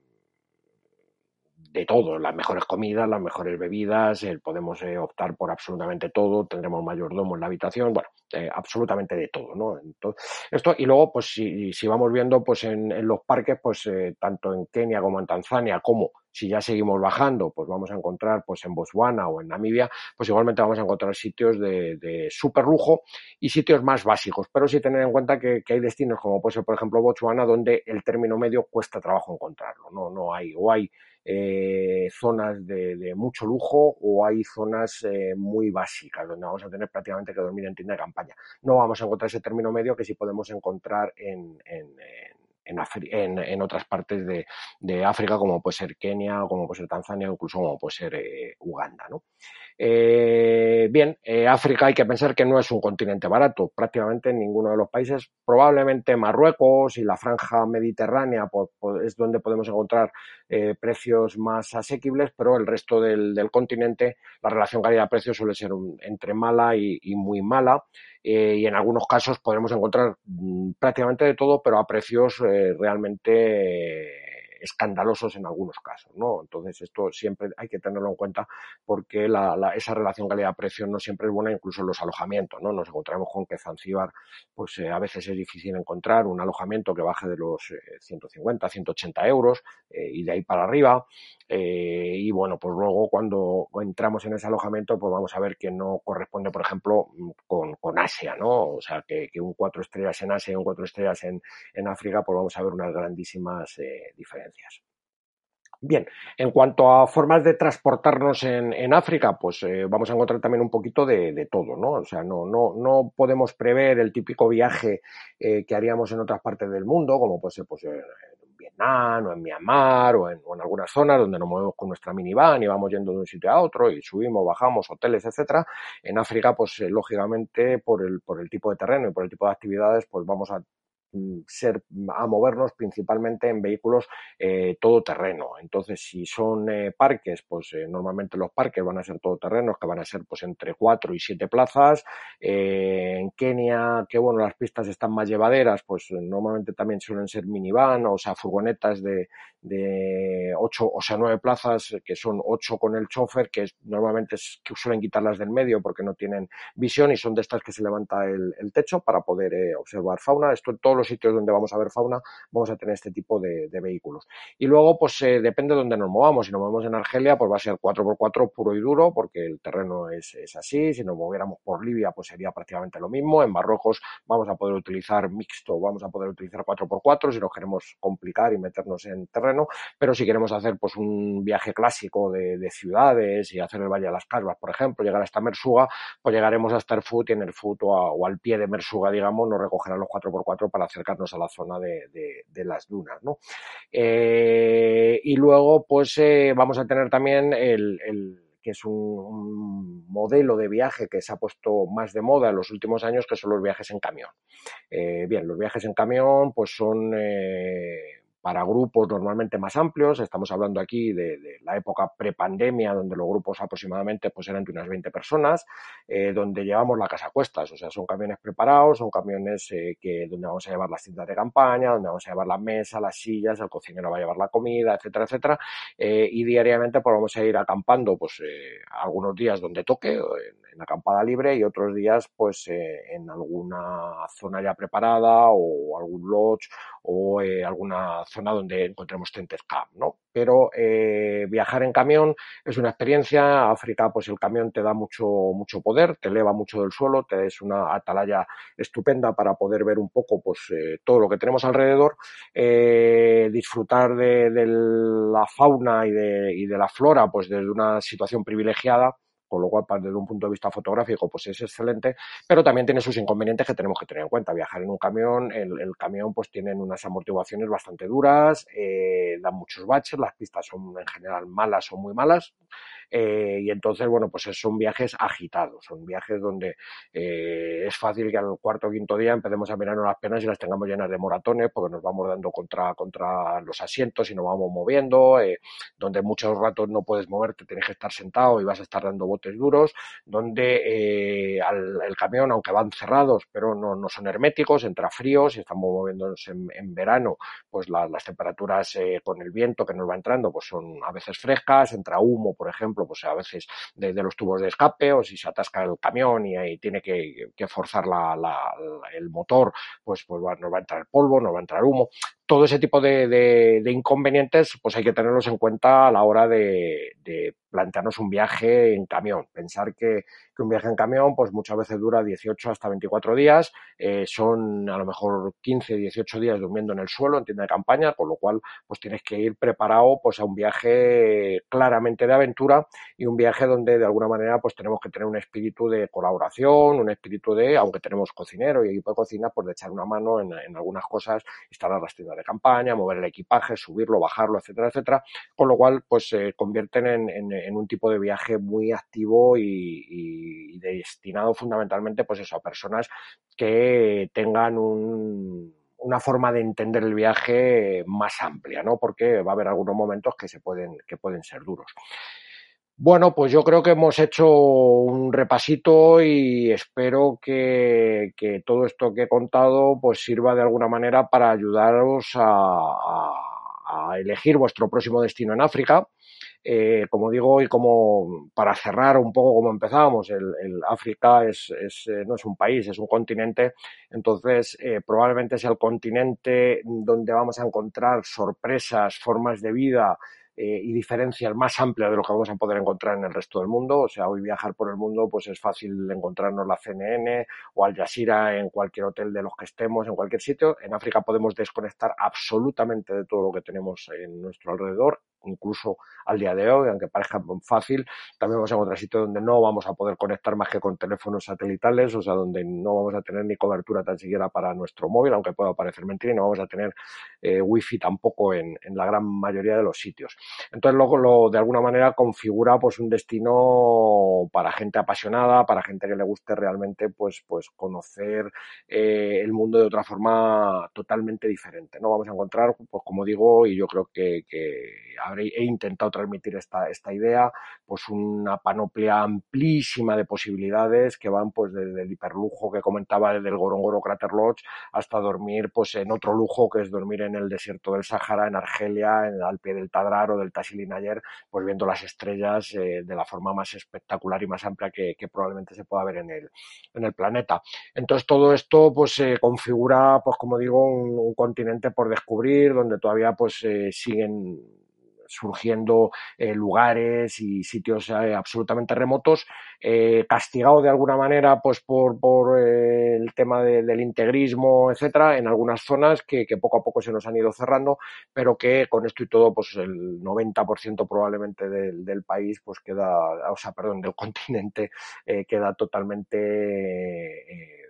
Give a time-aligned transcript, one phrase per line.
[1.71, 6.45] de todo, las mejores comidas, las mejores bebidas, eh, podemos eh, optar por absolutamente todo,
[6.45, 9.79] tendremos mayordomo en la habitación, bueno, eh, absolutamente de todo, ¿no?
[9.79, 13.89] Entonces, esto, y luego, pues si, si vamos viendo, pues en, en los parques, pues
[14.19, 18.43] tanto en Kenia como en Tanzania, como si ya seguimos bajando, pues vamos a encontrar,
[18.45, 22.65] pues en Botswana o en Namibia, pues igualmente vamos a encontrar sitios de, de super
[22.65, 23.01] lujo
[23.39, 26.53] y sitios más básicos, pero sí tener en cuenta que, que hay destinos como puede
[26.53, 30.71] ser, por ejemplo, Botswana, donde el término medio cuesta trabajo encontrarlo, no, no hay, o
[30.71, 30.89] hay
[31.23, 36.69] eh, zonas de, de, mucho lujo o hay zonas eh, muy básicas donde vamos a
[36.69, 38.35] tener prácticamente que dormir en tienda de campaña.
[38.63, 43.39] No vamos a encontrar ese término medio que sí podemos encontrar en, en, en, en,
[43.39, 44.45] en otras partes de,
[44.79, 48.55] de, África, como puede ser Kenia, como puede ser Tanzania, incluso como puede ser eh,
[48.59, 49.05] Uganda.
[49.09, 49.23] ¿no?
[49.83, 54.37] Eh, bien, eh, África hay que pensar que no es un continente barato, prácticamente en
[54.37, 58.47] ninguno de los países, probablemente Marruecos y la franja mediterránea
[59.03, 60.11] es donde podemos encontrar
[60.47, 65.71] eh, precios más asequibles, pero el resto del, continente la relación calidad-precio suele ser
[66.01, 67.83] entre mala y, muy mala.
[68.21, 74.20] y en algunos casos podremos encontrar mm, prácticamente de todo, pero a precios realmente
[74.61, 76.41] escandalosos en algunos casos, ¿no?
[76.41, 78.47] Entonces esto siempre hay que tenerlo en cuenta
[78.85, 79.25] porque
[79.75, 82.71] esa relación calidad-precio no siempre es buena, incluso en los alojamientos, ¿no?
[82.71, 84.11] Nos encontramos con que Zanzíbar,
[84.53, 88.69] pues eh, a veces es difícil encontrar un alojamiento que baje de los 150, eh,
[88.69, 91.05] 180 euros eh, y de ahí para arriba.
[91.49, 96.01] y bueno, pues luego cuando entramos en ese alojamiento, pues vamos a ver que no
[96.03, 97.09] corresponde, por ejemplo,
[97.47, 98.75] con, con Asia, ¿no?
[98.75, 102.35] O sea, que, un cuatro estrellas en Asia y un cuatro estrellas en África, pues
[102.35, 103.79] vamos a ver unas grandísimas
[104.15, 104.50] diferencias.
[105.83, 106.05] Bien,
[106.37, 110.69] en cuanto a formas de transportarnos en, África, pues eh, vamos a encontrar también un
[110.69, 111.93] poquito de, todo, ¿no?
[111.93, 115.01] O sea, no, no, no podemos prever el típico viaje
[115.39, 117.99] eh, que haríamos en otras partes del mundo, como puede ser pues, en
[118.55, 122.67] Vietnam o en Myanmar o en, algunas zonas donde nos movemos con nuestra minivan y
[122.67, 125.65] vamos yendo de un sitio a otro y subimos, bajamos, hoteles, etcétera.
[126.03, 129.31] En África, pues eh, lógicamente por el, por el tipo de terreno y por el
[129.31, 130.61] tipo de actividades, pues vamos a
[131.47, 131.83] ser
[132.15, 134.07] a movernos principalmente en vehículos
[134.39, 135.51] eh, todoterreno.
[135.61, 139.87] Entonces, si son eh, parques, pues eh, normalmente los parques van a ser todoterrenos, que
[139.87, 142.03] van a ser pues entre cuatro y siete plazas.
[142.39, 148.05] en Kenia, que bueno, las pistas están más llevaderas, pues normalmente también suelen ser minivan,
[148.05, 149.29] o sea, furgonetas de,
[149.61, 155.01] de ocho, o sea, nueve plazas, que son ocho con el chofer, que normalmente suelen
[155.01, 158.53] quitarlas del medio porque no tienen visión y son de estas que se levanta el,
[158.59, 160.53] el techo para poder observar fauna.
[160.53, 162.21] Esto en todos sitios donde vamos a ver fauna,
[162.51, 164.27] vamos a tener este tipo de, vehículos.
[164.57, 166.45] Y luego, pues eh, depende de dónde nos movamos.
[166.45, 169.59] Si nos movemos en Argelia, pues va a ser 4x4 puro y duro, porque el
[169.59, 170.93] terreno es, así.
[170.93, 173.43] Si nos moviéramos por Libia, pues sería prácticamente lo mismo.
[173.43, 177.97] En Marruecos vamos a poder utilizar mixto, vamos a poder utilizar 4x4 si nos queremos
[177.99, 179.67] complicar y meternos en terreno.
[179.97, 184.11] Pero si queremos hacer pues un viaje clásico de, ciudades y hacer el Valle de
[184.11, 185.89] las Casbas, por ejemplo, llegar hasta Mersuga,
[186.21, 189.59] pues llegaremos hasta el y en el Foot o, al pie de Mersuga, digamos, nos
[189.59, 193.39] recogerán los 4x4 para acercarnos a la zona de, las dunas, ¿no?
[193.91, 200.67] Eh, y luego, pues eh, vamos a tener también el, que es un, modelo de
[200.67, 203.63] viaje que se ha puesto más de moda en los últimos años, que son los
[203.63, 204.29] viajes en camión.
[204.89, 207.13] Eh, bien, los viajes en camión, pues son
[208.41, 210.19] para grupos normalmente más amplios.
[210.19, 214.87] Estamos hablando aquí de, la época prepandemia, donde los grupos aproximadamente pues eran de unas
[214.87, 215.65] 20 personas,
[216.07, 217.71] eh, donde llevamos la casa a cuestas.
[217.71, 221.27] O sea, son camiones preparados, son camiones eh, que, donde vamos a llevar las tiendas
[221.27, 224.37] de campaña, donde vamos a llevar la mesa, las sillas, el cocinero va a llevar
[224.37, 225.59] la comida, etcétera, etcétera.
[225.97, 228.41] Eh, y diariamente pues vamos a ir acampando pues
[228.89, 234.73] algunos días donde toque, en, acampada libre, y otros días pues en alguna zona ya
[234.73, 236.69] preparada o algún lodge
[237.03, 240.17] o alguna zona donde encontremos tentes camp, ¿no?
[240.31, 243.69] Pero eh, viajar en camión es una experiencia.
[243.69, 247.45] África, pues el camión te da mucho, mucho poder, te eleva mucho del suelo, te
[247.45, 251.63] es una atalaya estupenda para poder ver un poco, pues eh, todo lo que tenemos
[251.65, 252.15] alrededor,
[252.53, 257.99] eh, disfrutar de, de, la fauna y de, y de la flora, pues desde una
[258.01, 259.15] situación privilegiada
[259.51, 262.15] con lo cual desde un punto de vista fotográfico pues es excelente,
[262.47, 264.53] pero también tiene sus inconvenientes que tenemos que tener en cuenta.
[264.53, 269.85] Viajar en un camión, el, camión pues tienen unas amortiguaciones bastante duras, eh, dan muchos
[269.85, 272.53] baches, las pistas son en general malas o muy malas,
[273.13, 276.77] eh, y entonces, bueno, pues son viajes agitados, son viajes donde
[277.11, 280.47] eh, es fácil que al cuarto o quinto día empecemos a mirarnos las penas y
[280.47, 284.45] las tengamos llenas de moratones porque nos vamos dando contra, contra los asientos y nos
[284.45, 285.59] vamos moviendo, eh,
[285.97, 289.25] donde muchos ratos no puedes moverte, tienes que estar sentado y vas a estar dando
[289.25, 289.93] botes duros,
[290.25, 295.83] donde el camión, aunque van cerrados, pero no, no son herméticos, entra frío, si estamos
[295.83, 297.37] moviéndonos en, verano,
[297.69, 301.93] pues las temperaturas con el viento que nos va entrando, pues son a veces frescas,
[301.93, 305.49] entra humo, por ejemplo, pues a veces desde los tubos de escape o si se
[305.49, 308.05] atasca el camión y ahí tiene que, forzar
[309.13, 309.71] el motor,
[310.03, 312.09] pues, pues nos va a entrar polvo, nos va a entrar humo
[312.51, 317.15] todo ese tipo de, inconvenientes pues hay que tenerlos en cuenta a la hora de,
[317.69, 319.47] plantearnos un viaje en camión.
[319.53, 320.25] Pensar que,
[320.57, 324.97] un viaje en camión pues muchas veces dura 18 hasta 24 días, eh, son a
[324.97, 328.35] lo mejor 15, 18 días durmiendo en el suelo en tienda de campaña, con lo
[328.35, 332.85] cual pues tienes que ir preparado pues a un viaje claramente de aventura
[333.17, 336.99] y un viaje donde de alguna manera pues tenemos que tener un espíritu de colaboración,
[336.99, 340.41] un espíritu de, aunque tenemos cocinero y equipo de cocina, pues de echar una mano
[340.41, 341.41] en, algunas cosas
[341.71, 342.01] y estar a la
[342.43, 345.23] campaña, mover el equipaje, subirlo, bajarlo, etcétera, etcétera,
[345.55, 351.53] con lo cual pues se convierten en, un tipo de viaje muy activo y, destinado
[351.53, 353.07] fundamentalmente pues a personas
[353.55, 358.97] que tengan una forma de entender el viaje más amplia, ¿no?
[358.97, 361.93] Porque va a haber algunos momentos que se pueden, que pueden ser duros.
[363.03, 368.31] Bueno, pues yo creo que hemos hecho un repasito y espero que,
[368.63, 373.47] todo esto que he contado pues sirva de alguna manera para ayudaros a,
[374.19, 376.07] elegir vuestro próximo destino en África.
[376.63, 381.73] Eh, como digo, y como para cerrar un poco como empezábamos, el, África es,
[382.07, 383.73] eh, no es un país, es un continente,
[384.11, 390.19] entonces eh, probablemente es el continente donde vamos a encontrar sorpresas, formas de vida,
[390.55, 393.59] eh, y diferencias más amplias de lo que vamos a poder encontrar en el resto
[393.59, 394.01] del mundo.
[394.01, 397.95] O sea, hoy viajar por el mundo pues es fácil encontrarnos la CNN o Al
[397.95, 400.77] Jazeera en cualquier hotel de los que estemos, en cualquier sitio.
[400.81, 406.39] En África podemos desconectar absolutamente de todo lo que tenemos en nuestro alrededor incluso al
[406.39, 408.05] día de hoy, aunque parezca fácil,
[408.37, 411.45] también vamos a encontrar sitios donde no vamos a poder conectar más que con teléfonos
[411.45, 415.33] satelitales, o sea, donde no vamos a tener ni cobertura tan siquiera para nuestro móvil,
[415.33, 416.93] aunque pueda parecer mentira, y no vamos a tener
[417.41, 420.35] eh, wifi tampoco en, la gran mayoría de los sitios.
[420.71, 426.07] Entonces, luego lo, de alguna manera configura pues un destino para gente apasionada, para gente
[426.07, 428.51] que le guste realmente pues, pues conocer
[428.87, 431.99] eh, el mundo de otra forma totalmente diferente.
[431.99, 436.55] No vamos a encontrar, pues como digo, y yo creo que, que he intentado transmitir
[436.55, 437.51] esta, idea,
[437.85, 443.49] pues una panoplia amplísima de posibilidades que van pues desde el hiperlujo que comentaba desde
[443.49, 447.49] el Gorongoro Crater Lodge hasta dormir pues en otro lujo que es dormir en el
[447.49, 452.03] desierto del Sahara, en Argelia, al pie del Tadrar o del Tasilinayer, pues viendo las
[452.03, 456.17] estrellas eh, de la forma más espectacular y más amplia que, probablemente se pueda ver
[456.17, 456.49] en el,
[456.93, 457.61] en el planeta.
[457.93, 463.33] Entonces todo esto pues se configura pues como digo un, continente por descubrir donde todavía
[463.33, 464.59] pues eh, siguen
[465.31, 469.47] surgiendo eh, lugares y sitios eh, absolutamente remotos,
[469.79, 475.81] eh, castigado de alguna manera pues por, por el tema del integrismo, etcétera, en algunas
[475.81, 477.97] zonas que, poco a poco se nos han ido cerrando,
[478.33, 483.51] pero que con esto y todo, pues el 90% probablemente del, del, país, pues queda,
[483.51, 484.91] o sea, perdón, del continente
[485.47, 487.80] queda totalmente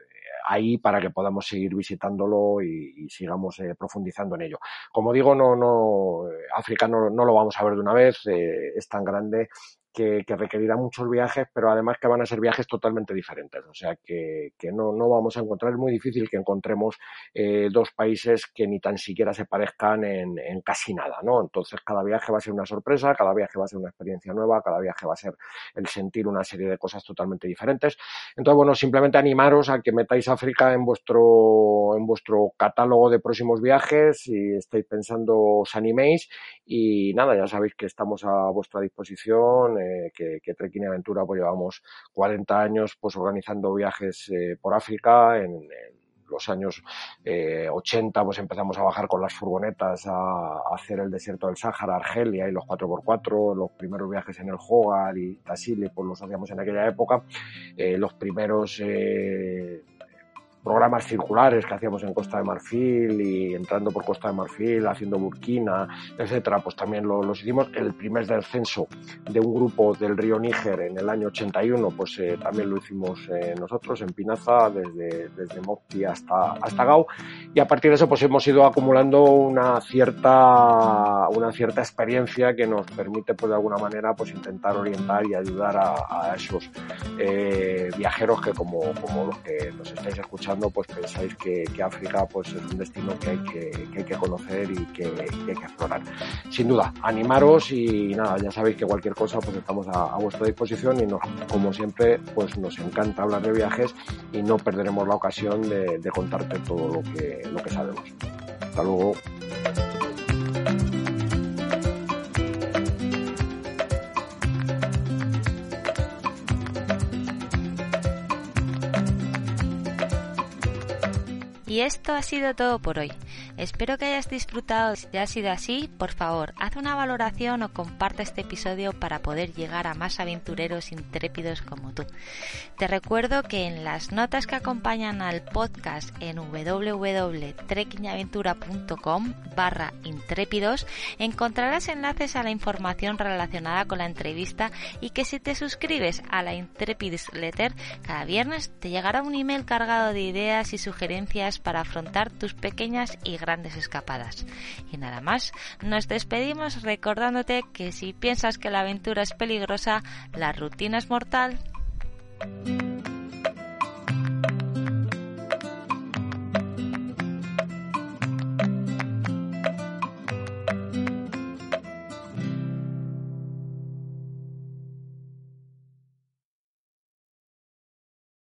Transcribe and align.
ahí 0.46 0.78
para 0.78 1.00
que 1.00 1.10
podamos 1.10 1.48
seguir 1.48 1.76
visitándolo 1.76 2.62
y, 2.62 3.08
sigamos 3.10 3.60
eh, 3.60 3.76
profundizando 3.76 4.36
en 4.36 4.44
ello. 4.44 4.60
Como 4.92 5.12
digo, 5.14 5.36
no, 5.36 5.56
no, 5.56 6.24
África 6.56 6.88
no, 6.88 7.10
no, 7.10 7.26
lo 7.26 7.34
vamos 7.34 7.56
a 7.58 7.64
ver 7.64 7.74
de 7.76 7.82
una 7.82 7.94
vez, 7.94 8.26
eh, 8.28 8.74
es 8.76 8.88
tan 8.88 9.04
grande 9.04 9.50
que, 9.94 10.24
que, 10.26 10.36
requerirá 10.36 10.76
muchos 10.76 11.10
viajes, 11.10 11.48
pero 11.54 11.72
además 11.72 11.98
que 12.00 12.08
van 12.08 12.22
a 12.22 12.26
ser 12.26 12.40
viajes 12.40 12.68
totalmente 12.68 13.14
diferentes. 13.14 13.62
O 13.70 13.74
sea 13.74 13.96
que, 14.04 14.54
que 14.58 14.72
no, 14.72 14.92
no, 14.94 15.10
vamos 15.10 15.38
a 15.38 15.42
encontrar, 15.42 15.74
es 15.74 15.78
muy 15.78 15.92
difícil 15.92 16.30
que 16.30 16.38
encontremos 16.38 16.98
eh, 17.34 17.70
dos 17.72 17.92
países 17.92 18.46
que 18.54 18.68
ni 18.68 18.80
tan 18.80 18.98
siquiera 18.98 19.34
se 19.34 19.46
parezcan 19.46 20.04
en, 20.04 20.40
en, 20.40 20.62
casi 20.62 20.94
nada, 20.94 21.18
¿no? 21.24 21.42
Entonces 21.42 21.80
cada 21.82 22.04
viaje 22.04 22.32
va 22.32 22.38
a 22.38 22.42
ser 22.42 22.54
una 22.54 22.66
sorpresa, 22.66 23.14
cada 23.16 23.34
viaje 23.34 23.58
va 23.58 23.66
a 23.66 23.68
ser 23.68 23.80
una 23.80 23.90
experiencia 23.90 24.34
nueva, 24.34 24.62
cada 24.62 24.80
viaje 24.80 25.06
va 25.06 25.14
a 25.14 25.18
ser 25.18 25.34
el 25.76 25.88
sentir 25.88 26.28
una 26.28 26.44
serie 26.44 26.70
de 26.70 26.78
cosas 26.78 27.04
totalmente 27.04 27.48
diferentes. 27.48 27.98
Entonces, 28.36 28.56
bueno, 28.56 28.76
simplemente 28.76 29.18
animaros 29.18 29.70
a 29.70 29.82
que 29.82 29.92
metáis 29.92 30.28
África 30.28 30.74
en 30.74 30.86
vuestro, 30.86 31.96
en 31.98 32.06
vuestro 32.06 32.52
catálogo 32.58 33.10
de 33.10 33.20
próximos 33.20 33.62
viajes 33.62 34.28
y 34.28 34.56
estáis 34.56 34.86
pensando, 34.86 35.38
os 35.38 35.76
animéis 35.76 36.30
y 36.66 37.14
nada, 37.14 37.36
ya 37.36 37.48
sabéis 37.48 37.76
que 37.76 37.86
estamos 37.86 38.24
a 38.24 38.50
vuestra 38.52 38.82
disposición 38.82 39.81
eh, 39.82 40.12
que, 40.14 40.40
que 40.42 40.54
Trekking 40.54 40.84
y 40.84 40.86
Aventura 40.86 41.26
pues 41.26 41.40
llevamos 41.40 41.84
40 42.14 42.62
años 42.62 42.98
pues 43.00 43.16
organizando 43.16 43.74
viajes 43.74 44.30
eh, 44.30 44.58
por 44.62 44.74
África. 44.74 45.38
En, 45.38 45.68
los 46.32 46.50
años 46.50 46.82
eh, 47.24 47.68
80 47.70 48.24
pues 48.24 48.40
empezamos 48.40 48.78
a 48.78 48.84
bajar 48.84 49.08
con 49.08 49.22
las 49.22 49.34
furgonetas 49.34 50.08
a, 50.08 50.62
hacer 50.74 51.00
el 51.00 51.12
desierto 51.12 51.48
del 51.48 51.58
Sáhara, 51.58 51.98
Argelia 51.98 52.48
y 52.48 52.52
los 52.52 52.64
4x4, 52.66 53.56
los 53.56 53.72
primeros 53.72 54.10
viajes 54.10 54.40
en 54.40 54.50
el 54.50 54.56
Hogar 54.58 55.18
y 55.18 55.36
Tassili 55.38 55.90
pues 55.90 56.08
los 56.08 56.22
hacíamos 56.22 56.50
en 56.52 56.60
aquella 56.60 56.88
época, 56.88 57.24
eh, 57.78 57.98
los 57.98 58.14
primeros 58.14 58.80
eh, 58.84 59.84
programas 60.64 61.06
circulares 61.06 61.66
que 61.66 61.74
hacíamos 61.74 62.04
en 62.04 62.14
Costa 62.14 62.38
de 62.38 62.44
Marfil 62.44 63.20
y 63.22 63.54
entrando 63.56 63.92
por 63.92 64.06
Costa 64.06 64.28
de 64.30 64.36
Marfil, 64.36 64.88
haciendo 64.88 65.18
Burkina, 65.18 65.88
etcétera, 66.18 66.60
pues 66.60 66.76
también 66.76 67.06
lo, 67.06 67.24
los 67.24 67.42
hicimos. 67.42 67.70
El 67.74 67.94
primer 67.94 68.28
descenso 68.28 68.88
de 69.30 69.40
un 69.40 69.54
grupo 69.54 69.94
del 69.96 70.16
río 70.16 70.40
Níger 70.40 70.82
en 70.82 70.98
el 70.98 71.10
año 71.10 71.28
81, 71.28 71.90
pues 71.96 72.20
eh, 72.20 72.38
también 72.42 72.70
lo 72.70 72.78
hicimos 72.78 73.20
eh, 73.30 73.56
nosotros 73.60 74.02
en 74.02 74.10
Pinaza, 74.10 74.70
desde, 74.70 75.30
desde 75.30 75.62
Mopti 75.62 76.04
hasta, 76.04 76.54
hasta 76.54 76.86
Gao. 76.86 77.08
Y 77.54 77.60
a 77.60 77.68
partir 77.68 77.92
de 77.92 77.96
eso, 77.96 78.08
pues 78.08 78.22
hemos 78.22 78.46
ido 78.48 78.66
acumulando 78.66 79.24
una 79.24 79.82
cierta, 79.82 81.28
una 81.30 81.52
cierta 81.52 81.82
experiencia 81.82 82.56
que 82.56 82.68
nos 82.68 82.86
permite, 82.92 83.34
pues 83.34 83.50
de 83.50 83.56
alguna 83.56 83.78
manera, 83.78 84.14
pues 84.14 84.32
intentar 84.32 84.78
orientar 84.78 85.26
y 85.26 85.34
ayudar 85.34 85.78
a, 85.78 85.96
a 86.10 86.36
esos 86.36 86.70
eh, 87.18 87.90
viajeros 87.98 88.42
que 88.42 88.52
como, 88.52 88.80
como 89.02 89.26
los 89.26 89.38
que 89.40 89.72
nos 89.72 89.92
estáis 89.92 90.18
escuchando 90.18 90.51
pues 90.58 90.88
pensáis 90.88 91.36
que, 91.36 91.64
África 91.82 92.26
pues 92.28 92.50
es 92.50 92.62
un 92.72 92.78
destino 92.78 93.18
que 93.20 93.30
hay 93.30 93.38
que, 93.40 93.88
hay 93.98 94.04
que 94.04 94.16
conocer 94.16 94.70
y 94.72 94.86
que, 94.88 95.06
hay 95.06 95.46
que 95.46 95.52
explorar. 95.52 96.02
Sin 96.50 96.68
duda, 96.68 96.94
animaros 97.02 97.72
y 97.72 98.14
nada, 98.16 98.38
ya 98.38 98.52
sabéis 98.52 98.78
que 98.78 98.86
cualquier 98.86 99.16
cosa 99.16 99.40
pues 99.40 99.58
estamos 99.58 99.88
a, 99.88 100.18
vuestra 100.18 100.46
disposición 100.46 101.00
y 101.00 101.08
como 101.52 101.74
siempre 101.74 102.20
pues 102.36 102.58
nos 102.58 102.78
encanta 102.80 103.24
hablar 103.24 103.42
de 103.42 103.52
viajes 103.52 103.96
y 104.32 104.42
no 104.42 104.58
perderemos 104.58 105.08
la 105.08 105.16
ocasión 105.16 105.62
de, 105.68 105.98
de 105.98 106.10
contarte 106.12 106.60
todo 106.60 106.88
lo 106.88 107.02
que, 107.02 107.42
lo 107.52 107.62
que 107.64 107.70
sabemos. 107.70 108.04
Hasta 108.62 108.84
luego. 108.84 109.14
Y 121.72 121.80
esto 121.80 122.14
ha 122.14 122.22
sido 122.22 122.54
todo 122.54 122.80
por 122.80 123.00
hoy. 123.00 123.14
Espero 123.62 123.98
que 124.00 124.06
hayas 124.06 124.28
disfrutado. 124.28 124.96
Si 124.96 125.16
ha 125.16 125.28
sido 125.28 125.52
así, 125.52 125.88
por 126.00 126.14
favor, 126.14 126.56
haz 126.58 126.78
una 126.78 126.96
valoración 126.96 127.62
o 127.62 127.72
comparte 127.72 128.24
este 128.24 128.42
episodio 128.42 128.92
para 128.92 129.20
poder 129.20 129.54
llegar 129.54 129.86
a 129.86 129.94
más 129.94 130.20
aventureros 130.20 130.92
intrépidos 130.92 131.62
como 131.62 131.94
tú. 131.94 132.08
Te 132.80 132.88
recuerdo 132.88 133.44
que 133.44 133.68
en 133.68 133.84
las 133.84 134.12
notas 134.12 134.48
que 134.48 134.56
acompañan 134.56 135.22
al 135.22 135.44
podcast 135.44 136.10
en 136.20 136.38
www.trekkingaventura.com 136.38 139.34
barra 139.56 139.94
intrépidos 140.06 140.88
encontrarás 141.20 141.88
enlaces 141.88 142.36
a 142.36 142.42
la 142.42 142.50
información 142.50 143.20
relacionada 143.20 143.86
con 143.86 144.00
la 144.00 144.08
entrevista 144.08 144.72
y 145.02 145.12
que 145.12 145.24
si 145.24 145.40
te 145.40 145.54
suscribes 145.54 146.24
a 146.32 146.42
la 146.42 146.56
Intrepid's 146.56 147.32
Letter 147.32 147.76
cada 148.02 148.26
viernes 148.26 148.72
te 148.80 148.90
llegará 148.90 149.22
un 149.22 149.36
email 149.36 149.66
cargado 149.66 150.14
de 150.14 150.22
ideas 150.22 150.74
y 150.74 150.80
sugerencias 150.80 151.60
para 151.60 151.82
afrontar 151.82 152.32
tus 152.32 152.56
pequeñas 152.56 153.20
y 153.24 153.38
grandes 153.38 153.51
grandes 153.52 153.76
escapadas. 153.76 154.46
Y 154.92 154.98
nada 154.98 155.20
más, 155.20 155.52
nos 155.82 156.08
despedimos 156.08 156.84
recordándote 156.84 157.64
que 157.74 157.92
si 157.92 158.14
piensas 158.14 158.58
que 158.58 158.70
la 158.70 158.80
aventura 158.80 159.24
es 159.24 159.34
peligrosa, 159.34 160.04
la 160.34 160.54
rutina 160.54 160.98
es 160.98 161.10
mortal. 161.10 161.60